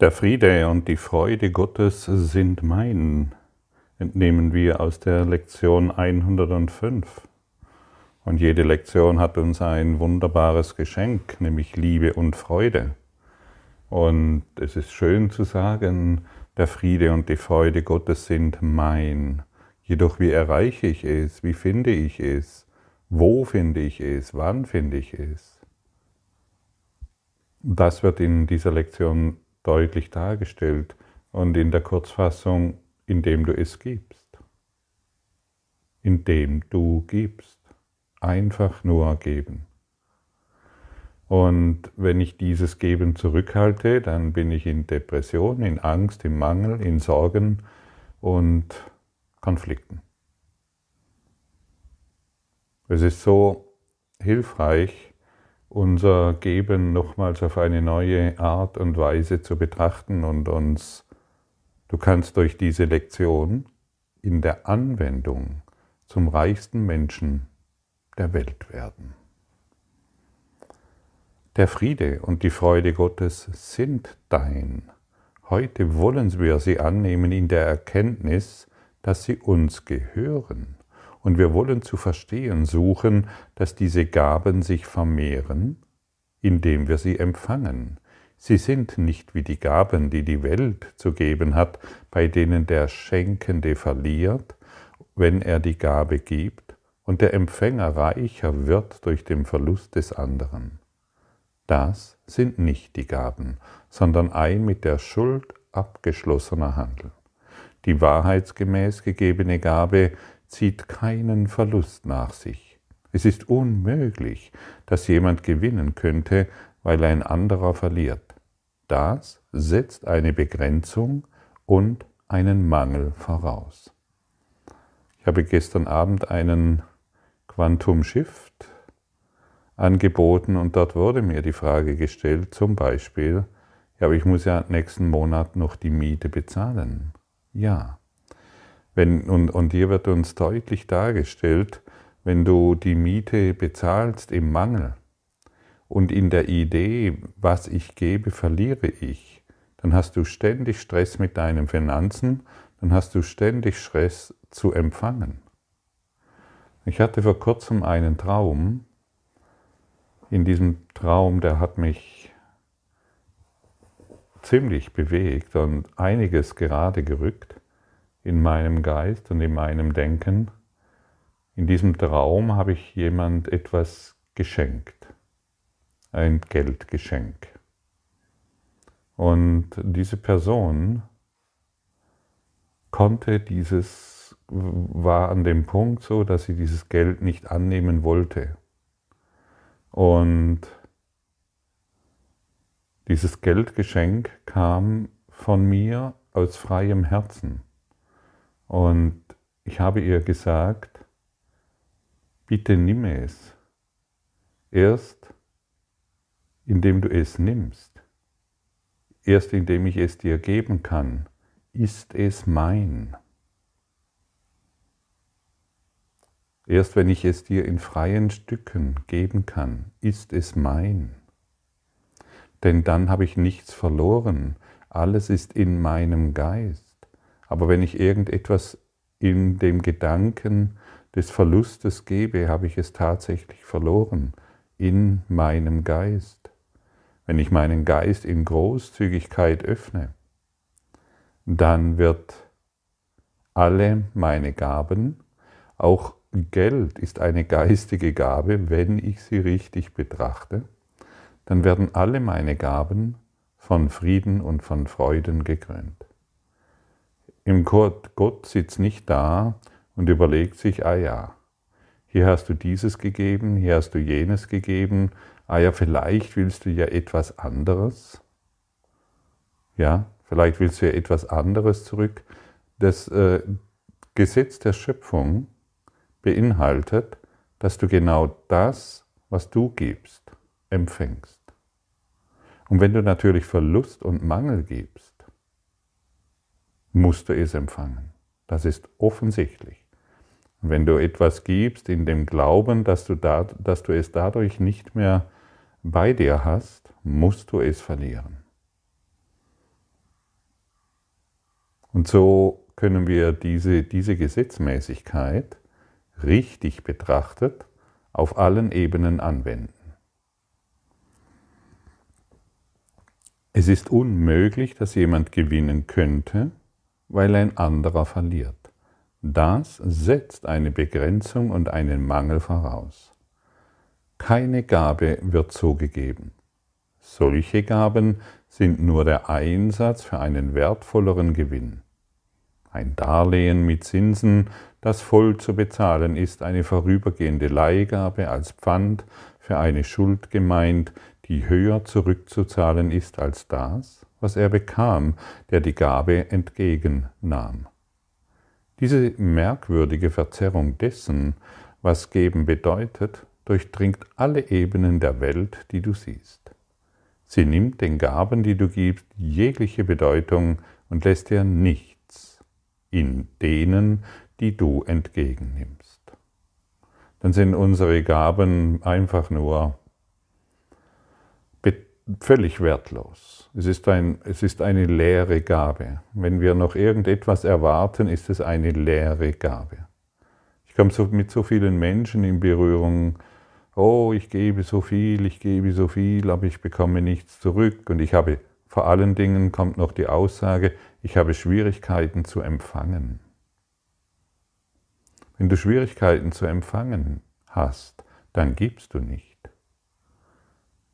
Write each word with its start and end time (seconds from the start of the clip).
Der 0.00 0.10
Friede 0.10 0.68
und 0.68 0.88
die 0.88 0.96
Freude 0.96 1.52
Gottes 1.52 2.06
sind 2.06 2.64
mein, 2.64 3.32
entnehmen 4.00 4.52
wir 4.52 4.80
aus 4.80 4.98
der 4.98 5.24
Lektion 5.24 5.92
105. 5.92 7.28
Und 8.24 8.40
jede 8.40 8.64
Lektion 8.64 9.20
hat 9.20 9.38
uns 9.38 9.62
ein 9.62 10.00
wunderbares 10.00 10.74
Geschenk, 10.74 11.40
nämlich 11.40 11.76
Liebe 11.76 12.12
und 12.14 12.34
Freude. 12.34 12.96
Und 13.88 14.42
es 14.56 14.74
ist 14.74 14.90
schön 14.90 15.30
zu 15.30 15.44
sagen, 15.44 16.22
der 16.56 16.66
Friede 16.66 17.12
und 17.12 17.28
die 17.28 17.36
Freude 17.36 17.84
Gottes 17.84 18.26
sind 18.26 18.58
mein. 18.62 19.42
Jedoch 19.84 20.18
wie 20.18 20.32
erreiche 20.32 20.88
ich 20.88 21.04
es? 21.04 21.44
Wie 21.44 21.54
finde 21.54 21.92
ich 21.92 22.18
es? 22.18 22.66
Wo 23.10 23.44
finde 23.44 23.82
ich 23.82 24.00
es? 24.00 24.34
Wann 24.34 24.66
finde 24.66 24.96
ich 24.96 25.14
es? 25.14 25.60
Das 27.62 28.02
wird 28.02 28.18
in 28.18 28.48
dieser 28.48 28.72
Lektion 28.72 29.36
deutlich 29.64 30.10
dargestellt 30.10 30.94
und 31.32 31.56
in 31.56 31.72
der 31.72 31.80
Kurzfassung, 31.80 32.78
indem 33.06 33.44
du 33.44 33.52
es 33.52 33.80
gibst. 33.80 34.38
Indem 36.02 36.68
du 36.70 37.02
gibst. 37.08 37.58
Einfach 38.20 38.84
nur 38.84 39.16
geben. 39.16 39.66
Und 41.26 41.90
wenn 41.96 42.20
ich 42.20 42.36
dieses 42.36 42.78
Geben 42.78 43.16
zurückhalte, 43.16 44.00
dann 44.00 44.32
bin 44.32 44.50
ich 44.50 44.66
in 44.66 44.86
Depression, 44.86 45.62
in 45.62 45.78
Angst, 45.78 46.24
in 46.24 46.38
Mangel, 46.38 46.80
in 46.80 47.00
Sorgen 47.00 47.62
und 48.20 48.84
Konflikten. 49.40 50.00
Es 52.88 53.02
ist 53.02 53.22
so 53.22 53.74
hilfreich, 54.20 55.13
unser 55.68 56.34
Geben 56.34 56.92
nochmals 56.92 57.42
auf 57.42 57.58
eine 57.58 57.82
neue 57.82 58.38
Art 58.38 58.78
und 58.78 58.96
Weise 58.96 59.42
zu 59.42 59.56
betrachten 59.56 60.24
und 60.24 60.48
uns, 60.48 61.04
du 61.88 61.98
kannst 61.98 62.36
durch 62.36 62.56
diese 62.56 62.84
Lektion 62.84 63.66
in 64.22 64.40
der 64.40 64.68
Anwendung 64.68 65.62
zum 66.06 66.28
reichsten 66.28 66.86
Menschen 66.86 67.46
der 68.16 68.32
Welt 68.32 68.72
werden. 68.72 69.14
Der 71.56 71.68
Friede 71.68 72.20
und 72.22 72.42
die 72.42 72.50
Freude 72.50 72.92
Gottes 72.92 73.48
sind 73.52 74.16
dein. 74.28 74.90
Heute 75.50 75.96
wollen 75.96 76.36
wir 76.38 76.58
sie 76.58 76.80
annehmen 76.80 77.30
in 77.32 77.48
der 77.48 77.66
Erkenntnis, 77.66 78.66
dass 79.02 79.24
sie 79.24 79.36
uns 79.36 79.84
gehören 79.84 80.76
und 81.24 81.38
wir 81.38 81.52
wollen 81.52 81.82
zu 81.82 81.96
verstehen 81.96 82.66
suchen, 82.66 83.28
dass 83.56 83.74
diese 83.74 84.04
Gaben 84.06 84.62
sich 84.62 84.86
vermehren, 84.86 85.82
indem 86.42 86.86
wir 86.86 86.98
sie 86.98 87.18
empfangen. 87.18 87.98
Sie 88.36 88.58
sind 88.58 88.98
nicht 88.98 89.34
wie 89.34 89.42
die 89.42 89.58
Gaben, 89.58 90.10
die 90.10 90.22
die 90.22 90.42
Welt 90.42 90.92
zu 90.96 91.12
geben 91.12 91.54
hat, 91.54 91.78
bei 92.10 92.28
denen 92.28 92.66
der 92.66 92.88
Schenkende 92.88 93.74
verliert, 93.74 94.54
wenn 95.16 95.40
er 95.40 95.60
die 95.60 95.78
Gabe 95.78 96.18
gibt, 96.18 96.76
und 97.04 97.20
der 97.20 97.34
Empfänger 97.34 97.96
reicher 97.96 98.66
wird 98.66 99.04
durch 99.06 99.24
den 99.24 99.44
Verlust 99.44 99.94
des 99.94 100.12
anderen. 100.12 100.78
Das 101.66 102.18
sind 102.26 102.58
nicht 102.58 102.96
die 102.96 103.06
Gaben, 103.06 103.58
sondern 103.88 104.30
ein 104.32 104.64
mit 104.64 104.84
der 104.84 104.98
Schuld 104.98 105.54
abgeschlossener 105.72 106.76
Handel. 106.76 107.12
Die 107.84 108.00
wahrheitsgemäß 108.00 109.02
gegebene 109.02 109.58
Gabe 109.58 110.12
zieht 110.54 110.88
keinen 110.88 111.48
Verlust 111.48 112.06
nach 112.06 112.32
sich. 112.32 112.78
Es 113.12 113.24
ist 113.24 113.48
unmöglich, 113.48 114.52
dass 114.86 115.08
jemand 115.08 115.42
gewinnen 115.42 115.94
könnte, 115.94 116.48
weil 116.82 117.04
ein 117.04 117.22
anderer 117.22 117.74
verliert. 117.74 118.34
Das 118.88 119.42
setzt 119.52 120.06
eine 120.06 120.32
Begrenzung 120.32 121.26
und 121.66 122.06
einen 122.28 122.68
Mangel 122.68 123.12
voraus. 123.16 123.92
Ich 125.18 125.26
habe 125.26 125.44
gestern 125.44 125.86
Abend 125.86 126.30
einen 126.30 126.82
Quantum 127.48 128.04
Shift 128.04 128.68
angeboten 129.76 130.56
und 130.56 130.76
dort 130.76 130.94
wurde 130.94 131.22
mir 131.22 131.42
die 131.42 131.52
Frage 131.52 131.96
gestellt, 131.96 132.54
zum 132.54 132.76
Beispiel, 132.76 133.44
ja, 133.98 134.06
aber 134.06 134.14
ich 134.14 134.24
muss 134.24 134.44
ja 134.44 134.64
nächsten 134.68 135.08
Monat 135.08 135.56
noch 135.56 135.76
die 135.76 135.90
Miete 135.90 136.28
bezahlen. 136.28 137.12
Ja. 137.52 137.98
Wenn, 138.94 139.28
und, 139.28 139.50
und 139.50 139.72
hier 139.72 139.88
wird 139.88 140.06
uns 140.06 140.34
deutlich 140.34 140.86
dargestellt, 140.86 141.82
wenn 142.22 142.44
du 142.44 142.74
die 142.74 142.94
Miete 142.94 143.52
bezahlst 143.52 144.32
im 144.32 144.52
Mangel 144.52 144.94
und 145.88 146.12
in 146.12 146.30
der 146.30 146.48
Idee, 146.48 147.18
was 147.36 147.66
ich 147.66 147.96
gebe, 147.96 148.30
verliere 148.30 148.86
ich, 148.86 149.44
dann 149.78 149.92
hast 149.92 150.16
du 150.16 150.24
ständig 150.24 150.80
Stress 150.80 151.18
mit 151.18 151.36
deinen 151.36 151.68
Finanzen, 151.68 152.44
dann 152.80 152.92
hast 152.92 153.14
du 153.14 153.22
ständig 153.22 153.78
Stress 153.78 154.34
zu 154.50 154.72
empfangen. 154.72 155.42
Ich 156.86 157.00
hatte 157.00 157.22
vor 157.22 157.38
kurzem 157.38 157.82
einen 157.82 158.16
Traum. 158.16 158.84
In 160.30 160.44
diesem 160.44 160.86
Traum, 160.94 161.40
der 161.40 161.58
hat 161.58 161.78
mich 161.78 162.32
ziemlich 164.42 164.92
bewegt 164.92 165.56
und 165.56 165.88
einiges 165.98 166.54
gerade 166.54 167.02
gerückt 167.02 167.60
in 168.24 168.42
meinem 168.42 168.82
Geist 168.82 169.30
und 169.30 169.40
in 169.40 169.54
meinem 169.54 169.92
Denken. 169.92 170.50
In 171.54 171.66
diesem 171.66 171.96
Traum 171.96 172.52
habe 172.52 172.72
ich 172.72 172.96
jemand 172.96 173.52
etwas 173.52 174.16
geschenkt, 174.34 175.06
ein 176.10 176.40
Geldgeschenk. 176.40 177.48
Und 179.16 179.70
diese 179.76 180.16
Person 180.16 181.02
konnte 182.90 183.38
dieses, 183.38 184.36
war 184.48 185.28
an 185.28 185.44
dem 185.44 185.66
Punkt 185.66 186.02
so, 186.02 186.24
dass 186.24 186.44
sie 186.44 186.56
dieses 186.56 186.88
Geld 186.88 187.22
nicht 187.22 187.50
annehmen 187.50 188.02
wollte. 188.02 188.56
Und 189.90 190.62
dieses 193.06 193.42
Geldgeschenk 193.42 194.30
kam 194.46 195.08
von 195.28 195.64
mir 195.64 196.14
aus 196.32 196.56
freiem 196.56 197.04
Herzen. 197.04 197.60
Und 198.74 199.22
ich 199.62 199.78
habe 199.78 200.00
ihr 200.00 200.18
gesagt, 200.18 201.04
bitte 202.48 202.76
nimm 202.76 203.04
es. 203.04 203.54
Erst 204.72 205.32
indem 206.66 207.00
du 207.00 207.08
es 207.08 207.38
nimmst, 207.38 208.02
erst 209.22 209.52
indem 209.52 209.86
ich 209.86 209.96
es 209.96 210.18
dir 210.18 210.38
geben 210.38 210.82
kann, 210.82 211.28
ist 211.72 212.16
es 212.16 212.48
mein. 212.48 213.16
Erst 216.66 216.96
wenn 216.96 217.08
ich 217.08 217.24
es 217.24 217.44
dir 217.44 217.66
in 217.66 217.78
freien 217.78 218.30
Stücken 218.30 218.96
geben 219.06 219.46
kann, 219.46 219.92
ist 220.00 220.32
es 220.32 220.56
mein. 220.56 221.14
Denn 222.64 222.82
dann 222.82 223.08
habe 223.08 223.22
ich 223.22 223.36
nichts 223.36 223.72
verloren, 223.72 224.56
alles 224.88 225.30
ist 225.30 225.52
in 225.52 225.80
meinem 225.80 226.34
Geist. 226.34 226.83
Aber 227.54 227.68
wenn 227.68 227.84
ich 227.84 228.00
irgendetwas 228.00 228.78
in 229.20 229.60
dem 229.60 229.80
Gedanken 229.80 230.76
des 231.14 231.30
Verlustes 231.30 232.04
gebe, 232.04 232.48
habe 232.48 232.66
ich 232.66 232.76
es 232.78 232.92
tatsächlich 232.92 233.64
verloren 233.64 234.32
in 234.76 235.22
meinem 235.28 235.84
Geist. 235.84 236.50
Wenn 237.26 237.38
ich 237.38 237.52
meinen 237.52 237.84
Geist 237.84 238.24
in 238.24 238.44
Großzügigkeit 238.44 239.64
öffne, 239.64 240.14
dann 241.46 241.96
wird 241.96 242.34
alle 243.54 244.02
meine 244.14 244.52
Gaben, 244.52 245.20
auch 245.76 246.16
Geld 246.50 246.98
ist 246.98 247.20
eine 247.20 247.44
geistige 247.44 248.12
Gabe, 248.12 248.68
wenn 248.68 248.98
ich 248.98 249.22
sie 249.22 249.38
richtig 249.38 249.94
betrachte, 249.94 250.64
dann 251.44 251.62
werden 251.62 251.90
alle 251.92 252.18
meine 252.18 252.56
Gaben 252.56 253.14
von 253.58 253.90
Frieden 253.90 254.40
und 254.40 254.64
von 254.64 254.88
Freuden 254.88 255.44
gekrönt. 255.44 256.04
Im 257.44 257.64
Gott, 257.64 258.16
Gott 258.16 258.46
sitzt 258.46 258.78
nicht 258.78 259.08
da 259.10 259.60
und 259.96 260.08
überlegt 260.08 260.56
sich, 260.56 260.86
ah 260.86 260.96
ja, 260.96 261.36
hier 262.06 262.26
hast 262.26 262.48
du 262.48 262.54
dieses 262.54 262.98
gegeben, 262.98 263.56
hier 263.56 263.76
hast 263.76 263.90
du 263.90 263.98
jenes 263.98 264.48
gegeben, 264.48 265.10
ah 265.46 265.58
ja, 265.58 265.72
vielleicht 265.72 266.36
willst 266.36 266.64
du 266.64 266.70
ja 266.70 266.86
etwas 266.86 267.38
anderes. 267.38 268.22
Ja, 269.76 270.06
vielleicht 270.24 270.58
willst 270.60 270.80
du 270.80 270.86
ja 270.86 270.92
etwas 270.92 271.28
anderes 271.28 271.84
zurück. 271.84 272.22
Das 272.78 273.08
äh, 273.08 273.42
Gesetz 274.14 274.58
der 274.58 274.72
Schöpfung 274.72 275.48
beinhaltet, 276.22 277.18
dass 277.58 277.78
du 277.78 277.88
genau 277.88 278.38
das, 278.48 279.04
was 279.28 279.50
du 279.50 279.70
gibst, 279.70 280.32
empfängst. 280.70 281.40
Und 282.68 282.80
wenn 282.80 282.94
du 282.94 283.02
natürlich 283.02 283.44
Verlust 283.44 284.02
und 284.02 284.24
Mangel 284.24 284.62
gibst, 284.62 285.13
musst 286.94 287.28
du 287.28 287.34
es 287.34 287.52
empfangen. 287.52 288.12
Das 288.46 288.64
ist 288.64 288.88
offensichtlich. 288.98 289.84
Und 290.62 290.70
wenn 290.70 290.86
du 290.86 290.96
etwas 290.96 291.44
gibst 291.44 291.90
in 291.90 292.06
dem 292.06 292.24
Glauben, 292.24 292.84
dass 292.84 293.04
du, 293.04 293.16
da, 293.16 293.44
dass 293.58 293.82
du 293.82 293.92
es 293.92 294.12
dadurch 294.12 294.60
nicht 294.60 294.94
mehr 294.94 295.26
bei 295.82 296.14
dir 296.14 296.44
hast, 296.44 296.94
musst 297.02 297.52
du 297.52 297.60
es 297.60 297.80
verlieren. 297.80 298.38
Und 301.92 302.08
so 302.08 302.64
können 302.76 303.06
wir 303.06 303.32
diese, 303.32 303.82
diese 303.82 304.16
Gesetzmäßigkeit 304.16 305.58
richtig 306.22 306.84
betrachtet 306.84 307.66
auf 308.12 308.38
allen 308.38 308.72
Ebenen 308.72 309.20
anwenden. 309.20 309.72
Es 313.52 313.68
ist 313.68 313.90
unmöglich, 313.90 314.74
dass 314.74 314.94
jemand 314.94 315.30
gewinnen 315.30 315.86
könnte, 315.86 316.50
weil 317.14 317.36
ein 317.36 317.56
anderer 317.56 318.06
verliert. 318.06 318.56
Das 319.22 319.76
setzt 319.76 320.46
eine 320.46 320.72
Begrenzung 320.72 321.50
und 321.50 321.68
einen 321.68 322.04
Mangel 322.04 322.40
voraus. 322.40 323.12
Keine 324.18 324.64
Gabe 324.64 325.18
wird 325.22 325.52
so 325.52 325.74
gegeben. 325.74 326.32
Solche 326.98 327.62
Gaben 327.62 328.20
sind 328.48 328.82
nur 328.82 329.04
der 329.04 329.30
Einsatz 329.30 330.02
für 330.02 330.18
einen 330.18 330.54
wertvolleren 330.54 331.34
Gewinn. 331.34 331.82
Ein 332.72 332.96
Darlehen 332.96 333.64
mit 333.64 333.84
Zinsen, 333.84 334.50
das 334.80 335.00
voll 335.00 335.36
zu 335.36 335.54
bezahlen 335.54 336.16
ist, 336.16 336.42
eine 336.42 336.64
vorübergehende 336.64 337.46
Leihgabe 337.46 338.28
als 338.28 338.52
Pfand 338.52 339.04
für 339.38 339.56
eine 339.56 339.84
Schuld 339.84 340.30
gemeint, 340.30 340.92
die 341.26 341.48
höher 341.48 341.84
zurückzuzahlen 341.84 342.90
ist 342.90 343.20
als 343.20 343.46
das, 343.46 344.04
was 344.24 344.36
er 344.36 344.48
bekam, 344.48 345.14
der 345.50 345.60
die 345.60 345.74
Gabe 345.74 346.30
entgegennahm. 346.30 347.66
Diese 348.80 349.12
merkwürdige 349.18 350.10
Verzerrung 350.10 350.78
dessen, 350.78 351.34
was 351.82 352.08
geben 352.08 352.46
bedeutet, 352.46 353.26
durchdringt 353.44 353.98
alle 354.16 354.50
Ebenen 354.50 354.98
der 354.98 355.20
Welt, 355.20 355.66
die 355.72 355.82
du 355.82 355.92
siehst. 355.92 356.54
Sie 357.26 357.44
nimmt 357.44 357.82
den 357.82 357.98
Gaben, 357.98 358.42
die 358.42 358.56
du 358.56 358.68
gibst, 358.68 359.04
jegliche 359.14 359.84
Bedeutung 359.84 360.58
und 360.88 361.04
lässt 361.04 361.28
dir 361.28 361.44
nichts 361.44 362.42
in 362.90 363.28
denen, 363.42 364.04
die 364.40 364.56
du 364.56 364.84
entgegennimmst. 364.84 366.00
Dann 367.20 367.34
sind 367.34 367.54
unsere 367.54 368.02
Gaben 368.02 368.82
einfach 368.82 369.28
nur 369.28 369.78
völlig 372.20 372.60
wertlos. 372.60 373.50
Es 373.54 373.66
ist, 373.66 373.88
ein, 373.88 374.18
es 374.24 374.42
ist 374.42 374.60
eine 374.60 374.84
leere 374.84 375.40
Gabe. 375.40 376.00
Wenn 376.12 376.40
wir 376.40 376.54
noch 376.54 376.74
irgendetwas 376.74 377.44
erwarten, 377.44 378.08
ist 378.08 378.30
es 378.30 378.40
eine 378.40 378.70
leere 378.70 379.32
Gabe. 379.32 379.86
Ich 380.66 380.74
komme 380.74 380.90
so, 380.90 381.06
mit 381.06 381.30
so 381.30 381.42
vielen 381.42 381.78
Menschen 381.78 382.24
in 382.24 382.40
Berührung, 382.40 383.18
oh, 383.74 384.12
ich 384.12 384.28
gebe 384.28 384.62
so 384.62 384.80
viel, 384.80 385.24
ich 385.26 385.40
gebe 385.40 385.72
so 385.72 385.88
viel, 385.88 386.30
aber 386.30 386.44
ich 386.44 386.60
bekomme 386.60 387.00
nichts 387.00 387.40
zurück. 387.40 387.88
Und 387.88 388.00
ich 388.00 388.12
habe, 388.12 388.40
vor 388.66 388.86
allen 388.86 389.14
Dingen 389.14 389.52
kommt 389.52 389.76
noch 389.76 389.92
die 389.92 390.06
Aussage, 390.06 390.72
ich 391.02 391.16
habe 391.16 391.32
Schwierigkeiten 391.32 392.24
zu 392.24 392.40
empfangen. 392.40 393.20
Wenn 395.38 395.48
du 395.48 395.56
Schwierigkeiten 395.56 396.32
zu 396.32 396.46
empfangen 396.46 397.22
hast, 397.48 398.04
dann 398.32 398.54
gibst 398.54 398.94
du 398.94 398.98
nicht. 398.98 399.33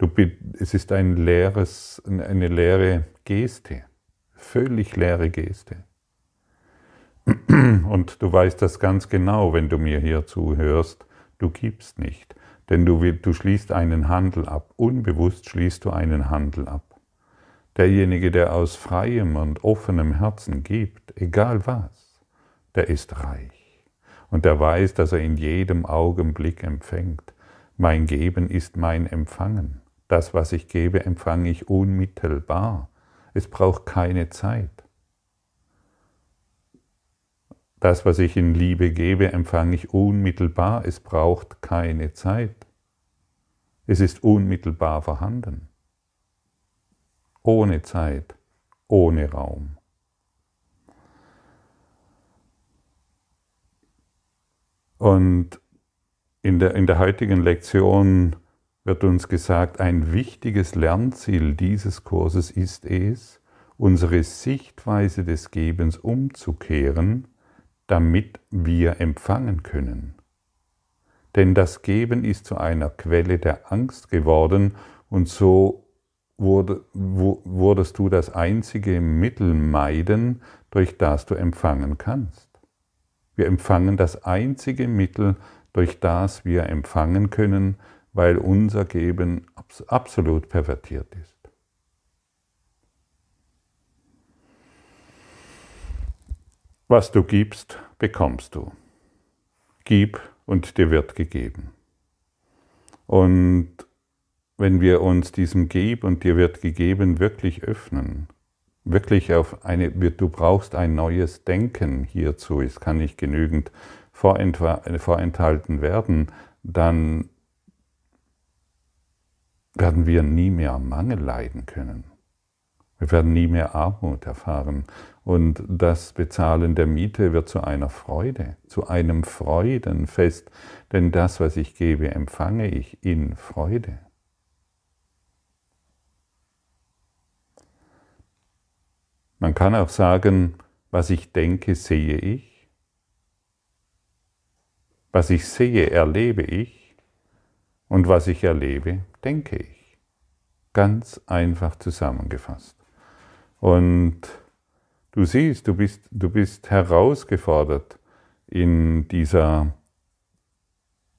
Du, 0.01 0.11
es 0.59 0.73
ist 0.73 0.93
ein 0.93 1.19
leeres, 1.19 2.03
eine 2.07 2.49
leere 2.49 3.05
Geste, 3.27 3.85
völlig 4.33 4.97
leere 4.97 5.29
Geste. 5.29 5.85
Und 7.27 8.23
du 8.23 8.33
weißt 8.33 8.63
das 8.63 8.81
ganz 8.81 9.11
genau, 9.11 9.53
wenn 9.53 9.69
du 9.69 9.77
mir 9.77 10.01
hier 10.01 10.25
zuhörst, 10.25 11.05
du 11.37 11.51
gibst 11.51 11.99
nicht. 11.99 12.35
Denn 12.71 12.87
du, 12.87 13.13
du 13.13 13.35
schließt 13.35 13.73
einen 13.73 14.09
Handel 14.09 14.49
ab. 14.49 14.73
Unbewusst 14.77 15.51
schließt 15.51 15.85
du 15.85 15.91
einen 15.91 16.31
Handel 16.31 16.67
ab. 16.67 16.99
Derjenige, 17.77 18.31
der 18.31 18.55
aus 18.55 18.77
freiem 18.77 19.37
und 19.37 19.65
offenem 19.65 20.15
Herzen 20.15 20.63
gibt, 20.63 21.21
egal 21.21 21.67
was, 21.67 22.25
der 22.75 22.89
ist 22.89 23.23
reich. 23.23 23.85
Und 24.31 24.47
der 24.47 24.59
weiß, 24.59 24.95
dass 24.95 25.13
er 25.13 25.21
in 25.21 25.37
jedem 25.37 25.85
Augenblick 25.85 26.63
empfängt. 26.63 27.35
Mein 27.77 28.07
Geben 28.07 28.49
ist 28.49 28.79
mein 28.79 29.07
Empfangen. 29.07 29.83
Das, 30.11 30.35
was 30.35 30.51
ich 30.51 30.67
gebe, 30.67 31.05
empfange 31.05 31.51
ich 31.51 31.69
unmittelbar. 31.69 32.91
Es 33.33 33.47
braucht 33.47 33.87
keine 33.87 34.29
Zeit. 34.29 34.83
Das, 37.79 38.05
was 38.05 38.19
ich 38.19 38.37
in 38.37 38.53
Liebe 38.53 38.91
gebe, 38.91 39.33
empfange 39.33 39.77
ich 39.77 39.95
unmittelbar. 39.95 40.85
Es 40.85 40.99
braucht 40.99 41.63
keine 41.63 42.13
Zeit. 42.13 42.67
Es 43.87 44.01
ist 44.01 44.25
unmittelbar 44.25 45.01
vorhanden. 45.03 45.69
Ohne 47.45 47.83
Zeit, 47.83 48.35
ohne 48.89 49.31
Raum. 49.31 49.77
Und 54.99 55.61
in 56.43 56.59
der, 56.59 56.75
in 56.75 56.89
der 56.89 56.99
heutigen 56.99 57.43
Lektion 57.43 58.35
wird 58.85 59.05
uns 59.05 59.29
gesagt, 59.29 59.81
ein 59.81 60.13
wichtiges 60.13 60.75
Lernziel 60.75 61.55
dieses 61.55 62.05
Kurses 62.05 62.51
ist 62.51 62.85
es, 62.85 63.41
unsere 63.77 64.23
Sichtweise 64.23 65.25
des 65.25 65.51
Gebens 65.51 65.97
umzukehren 65.97 67.27
damit 67.91 68.39
wir 68.51 69.01
empfangen 69.01 69.65
können. 69.65 70.15
Denn 71.35 71.55
das 71.55 71.83
Geben 71.83 72.25
ist 72.25 72.47
zu 72.47 72.57
einer 72.57 72.89
Quelle 72.89 73.39
der 73.39 73.73
Angst 73.73 74.11
geworden 74.11 74.77
und 75.09 75.29
so 75.29 75.89
wurde, 76.39 76.85
wurdest 76.93 77.99
du 77.99 78.09
das 78.09 78.33
einzige 78.33 79.01
Mittel 79.01 79.55
meiden, 79.55 80.43
durch 80.71 80.99
das 80.99 81.27
du 81.27 81.35
empfangen 81.35 81.99
kannst. 81.99 82.49
Wir 83.35 83.47
empfangen 83.47 83.97
das 83.97 84.25
einzige 84.25 84.87
Mittel, 84.87 85.37
durch 85.73 85.99
das 85.99 86.45
wir 86.45 86.67
empfangen 86.69 87.31
können, 87.31 87.77
weil 88.13 88.37
unser 88.37 88.85
Geben 88.85 89.47
absolut 89.87 90.49
pervertiert 90.49 91.15
ist. 91.15 91.37
Was 96.89 97.13
du 97.13 97.23
gibst, 97.23 97.79
bekommst 97.99 98.57
du. 98.57 98.73
Gib 99.85 100.21
und 100.45 100.77
dir 100.77 100.91
wird 100.91 101.15
gegeben. 101.15 101.71
Und 103.07 103.71
wenn 104.59 104.81
wir 104.81 105.01
uns 105.01 105.31
diesem 105.33 105.69
Gib 105.69 106.03
und 106.05 106.25
dir 106.25 106.37
wird 106.37 106.61
gegeben 106.61 107.21
wirklich 107.21 107.63
öffnen, 107.63 108.27
wirklich 108.85 109.33
auf 109.33 109.65
eine, 109.65 109.91
du 109.91 110.29
brauchst 110.29 110.75
ein 110.75 110.95
neues 110.95 111.45
Denken 111.45 112.05
hierzu, 112.05 112.61
es 112.61 112.81
kann 112.81 112.99
nicht 112.99 113.19
genügend 113.19 113.71
vorenthalten 114.13 115.81
werden, 115.81 116.27
dann 116.63 117.31
werden 119.75 120.07
wir 120.07 120.23
nie 120.23 120.51
mehr 120.51 120.79
Mangel 120.79 121.19
leiden 121.19 121.67
können. 121.67 122.05
Wir 122.99 123.11
werden 123.13 123.33
nie 123.33 123.47
mehr 123.47 123.75
Armut 123.75 124.27
erfahren. 124.27 124.85
Und 125.25 125.63
das 125.67 126.13
Bezahlen 126.13 126.75
der 126.75 126.87
Miete 126.87 127.33
wird 127.33 127.49
zu 127.49 127.63
einer 127.63 127.89
Freude, 127.89 128.57
zu 128.67 128.89
einem 128.89 129.25
Freudenfest. 129.25 130.51
Denn 130.93 131.11
das, 131.11 131.41
was 131.41 131.57
ich 131.57 131.75
gebe, 131.75 132.11
empfange 132.11 132.69
ich 132.69 133.03
in 133.03 133.37
Freude. 133.37 133.99
Man 139.39 139.55
kann 139.55 139.75
auch 139.75 139.89
sagen, 139.89 140.57
was 140.91 141.09
ich 141.09 141.33
denke, 141.33 141.75
sehe 141.75 142.19
ich. 142.19 142.69
Was 145.13 145.31
ich 145.31 145.49
sehe, 145.49 145.91
erlebe 145.91 146.43
ich. 146.43 146.80
Und 147.91 148.07
was 148.07 148.29
ich 148.29 148.45
erlebe, 148.45 149.01
denke 149.25 149.57
ich. 149.57 149.99
Ganz 150.73 151.21
einfach 151.27 151.75
zusammengefasst. 151.75 152.77
Und 153.59 154.21
du 155.11 155.25
siehst, 155.25 155.67
du 155.67 155.75
bist, 155.75 156.09
du 156.13 156.31
bist 156.31 156.71
herausgefordert 156.71 157.99
in 158.47 159.09
dieser, 159.09 159.75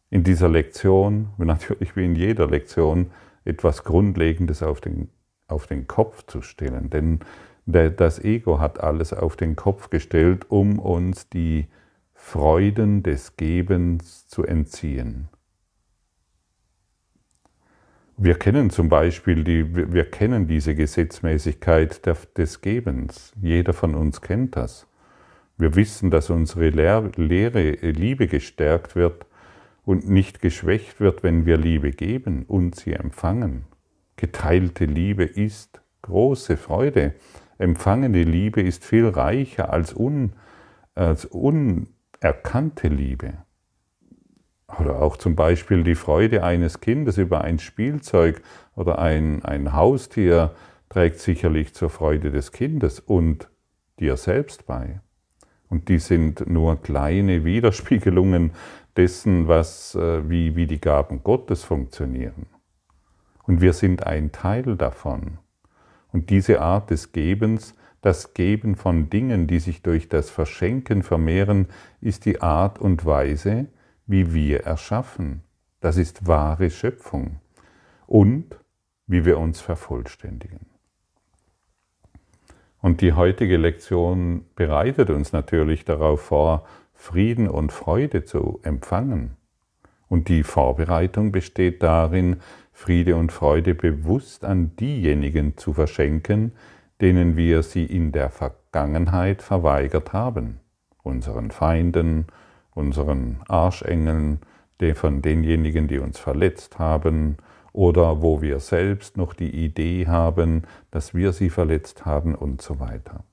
in 0.09 0.23
dieser 0.23 0.47
Lektion, 0.47 1.31
natürlich 1.37 1.97
wie 1.97 2.05
in 2.05 2.15
jeder 2.15 2.47
Lektion, 2.47 3.11
etwas 3.43 3.83
Grundlegendes 3.83 4.63
auf 4.63 4.79
den, 4.79 5.09
auf 5.49 5.67
den 5.67 5.87
Kopf 5.87 6.25
zu 6.25 6.41
stellen. 6.41 6.89
Denn 6.89 7.19
das 7.65 8.17
Ego 8.23 8.61
hat 8.61 8.79
alles 8.79 9.11
auf 9.11 9.35
den 9.35 9.57
Kopf 9.57 9.89
gestellt, 9.89 10.49
um 10.49 10.79
uns 10.79 11.27
die 11.27 11.67
Freuden 12.13 13.03
des 13.03 13.35
Gebens 13.35 14.25
zu 14.27 14.45
entziehen. 14.45 15.27
Wir 18.23 18.35
kennen 18.35 18.69
zum 18.69 18.87
Beispiel 18.87 19.43
die, 19.43 19.93
wir 19.93 20.05
kennen 20.05 20.45
diese 20.45 20.75
Gesetzmäßigkeit 20.75 22.05
des 22.37 22.61
Gebens. 22.61 23.33
Jeder 23.41 23.73
von 23.73 23.95
uns 23.95 24.21
kennt 24.21 24.55
das. 24.55 24.85
Wir 25.57 25.75
wissen, 25.75 26.11
dass 26.11 26.29
unsere 26.29 26.69
leere 26.69 27.71
Liebe 27.81 28.27
gestärkt 28.27 28.95
wird 28.95 29.25
und 29.85 30.07
nicht 30.07 30.39
geschwächt 30.39 30.99
wird, 30.99 31.23
wenn 31.23 31.47
wir 31.47 31.57
Liebe 31.57 31.89
geben 31.89 32.43
und 32.47 32.75
sie 32.75 32.93
empfangen. 32.93 33.65
Geteilte 34.17 34.85
Liebe 34.85 35.23
ist 35.23 35.81
große 36.03 36.57
Freude. 36.57 37.15
empfangene 37.57 38.21
Liebe 38.21 38.61
ist 38.61 38.85
viel 38.85 39.07
reicher 39.07 39.73
als, 39.73 39.95
un, 39.95 40.33
als 40.93 41.25
unerkannte 41.25 42.87
Liebe. 42.87 43.33
Oder 44.79 45.01
auch 45.01 45.17
zum 45.17 45.35
Beispiel 45.35 45.83
die 45.83 45.95
Freude 45.95 46.43
eines 46.43 46.79
Kindes 46.79 47.17
über 47.17 47.41
ein 47.41 47.59
Spielzeug 47.59 48.41
oder 48.75 48.99
ein, 48.99 49.43
ein 49.43 49.73
Haustier 49.73 50.51
trägt 50.89 51.19
sicherlich 51.19 51.73
zur 51.73 51.89
Freude 51.89 52.31
des 52.31 52.51
Kindes 52.51 52.99
und 52.99 53.49
dir 53.99 54.17
selbst 54.17 54.65
bei. 54.65 55.01
Und 55.69 55.87
die 55.87 55.99
sind 55.99 56.49
nur 56.49 56.81
kleine 56.81 57.45
Widerspiegelungen 57.45 58.51
dessen, 58.97 59.47
was, 59.47 59.95
äh, 59.95 60.29
wie, 60.29 60.55
wie 60.55 60.67
die 60.67 60.81
Gaben 60.81 61.23
Gottes 61.23 61.63
funktionieren. 61.63 62.47
Und 63.43 63.61
wir 63.61 63.73
sind 63.73 64.05
ein 64.05 64.31
Teil 64.31 64.75
davon. 64.75 65.37
Und 66.11 66.29
diese 66.29 66.61
Art 66.61 66.89
des 66.89 67.13
Gebens, 67.13 67.73
das 68.01 68.33
Geben 68.33 68.75
von 68.75 69.09
Dingen, 69.09 69.47
die 69.47 69.59
sich 69.59 69.81
durch 69.81 70.09
das 70.09 70.29
Verschenken 70.29 71.03
vermehren, 71.03 71.67
ist 72.01 72.25
die 72.25 72.41
Art 72.41 72.79
und 72.79 73.05
Weise, 73.05 73.67
wie 74.11 74.33
wir 74.33 74.65
erschaffen. 74.65 75.41
Das 75.79 75.97
ist 75.97 76.27
wahre 76.27 76.69
Schöpfung. 76.69 77.39
Und 78.05 78.57
wie 79.07 79.25
wir 79.25 79.39
uns 79.39 79.61
vervollständigen. 79.61 80.67
Und 82.81 83.01
die 83.01 83.13
heutige 83.13 83.57
Lektion 83.57 84.45
bereitet 84.55 85.09
uns 85.09 85.31
natürlich 85.31 85.85
darauf 85.85 86.21
vor, 86.21 86.65
Frieden 86.93 87.47
und 87.47 87.71
Freude 87.71 88.25
zu 88.25 88.59
empfangen. 88.63 89.37
Und 90.07 90.27
die 90.27 90.43
Vorbereitung 90.43 91.31
besteht 91.31 91.81
darin, 91.81 92.41
Friede 92.73 93.15
und 93.15 93.31
Freude 93.31 93.75
bewusst 93.75 94.43
an 94.43 94.75
diejenigen 94.75 95.57
zu 95.57 95.73
verschenken, 95.73 96.51
denen 96.99 97.37
wir 97.37 97.63
sie 97.63 97.85
in 97.85 98.11
der 98.11 98.29
Vergangenheit 98.29 99.41
verweigert 99.41 100.13
haben, 100.13 100.59
unseren 101.03 101.51
Feinden, 101.51 102.27
unseren 102.73 103.41
Arschengeln, 103.47 104.39
von 104.95 105.21
denjenigen, 105.21 105.87
die 105.87 105.99
uns 105.99 106.17
verletzt 106.17 106.79
haben, 106.79 107.37
oder 107.73 108.21
wo 108.21 108.41
wir 108.41 108.59
selbst 108.59 109.15
noch 109.15 109.33
die 109.33 109.51
Idee 109.63 110.07
haben, 110.07 110.63
dass 110.89 111.13
wir 111.13 111.33
sie 111.33 111.49
verletzt 111.49 112.05
haben 112.05 112.35
und 112.35 112.61
so 112.61 112.79
weiter. 112.79 113.23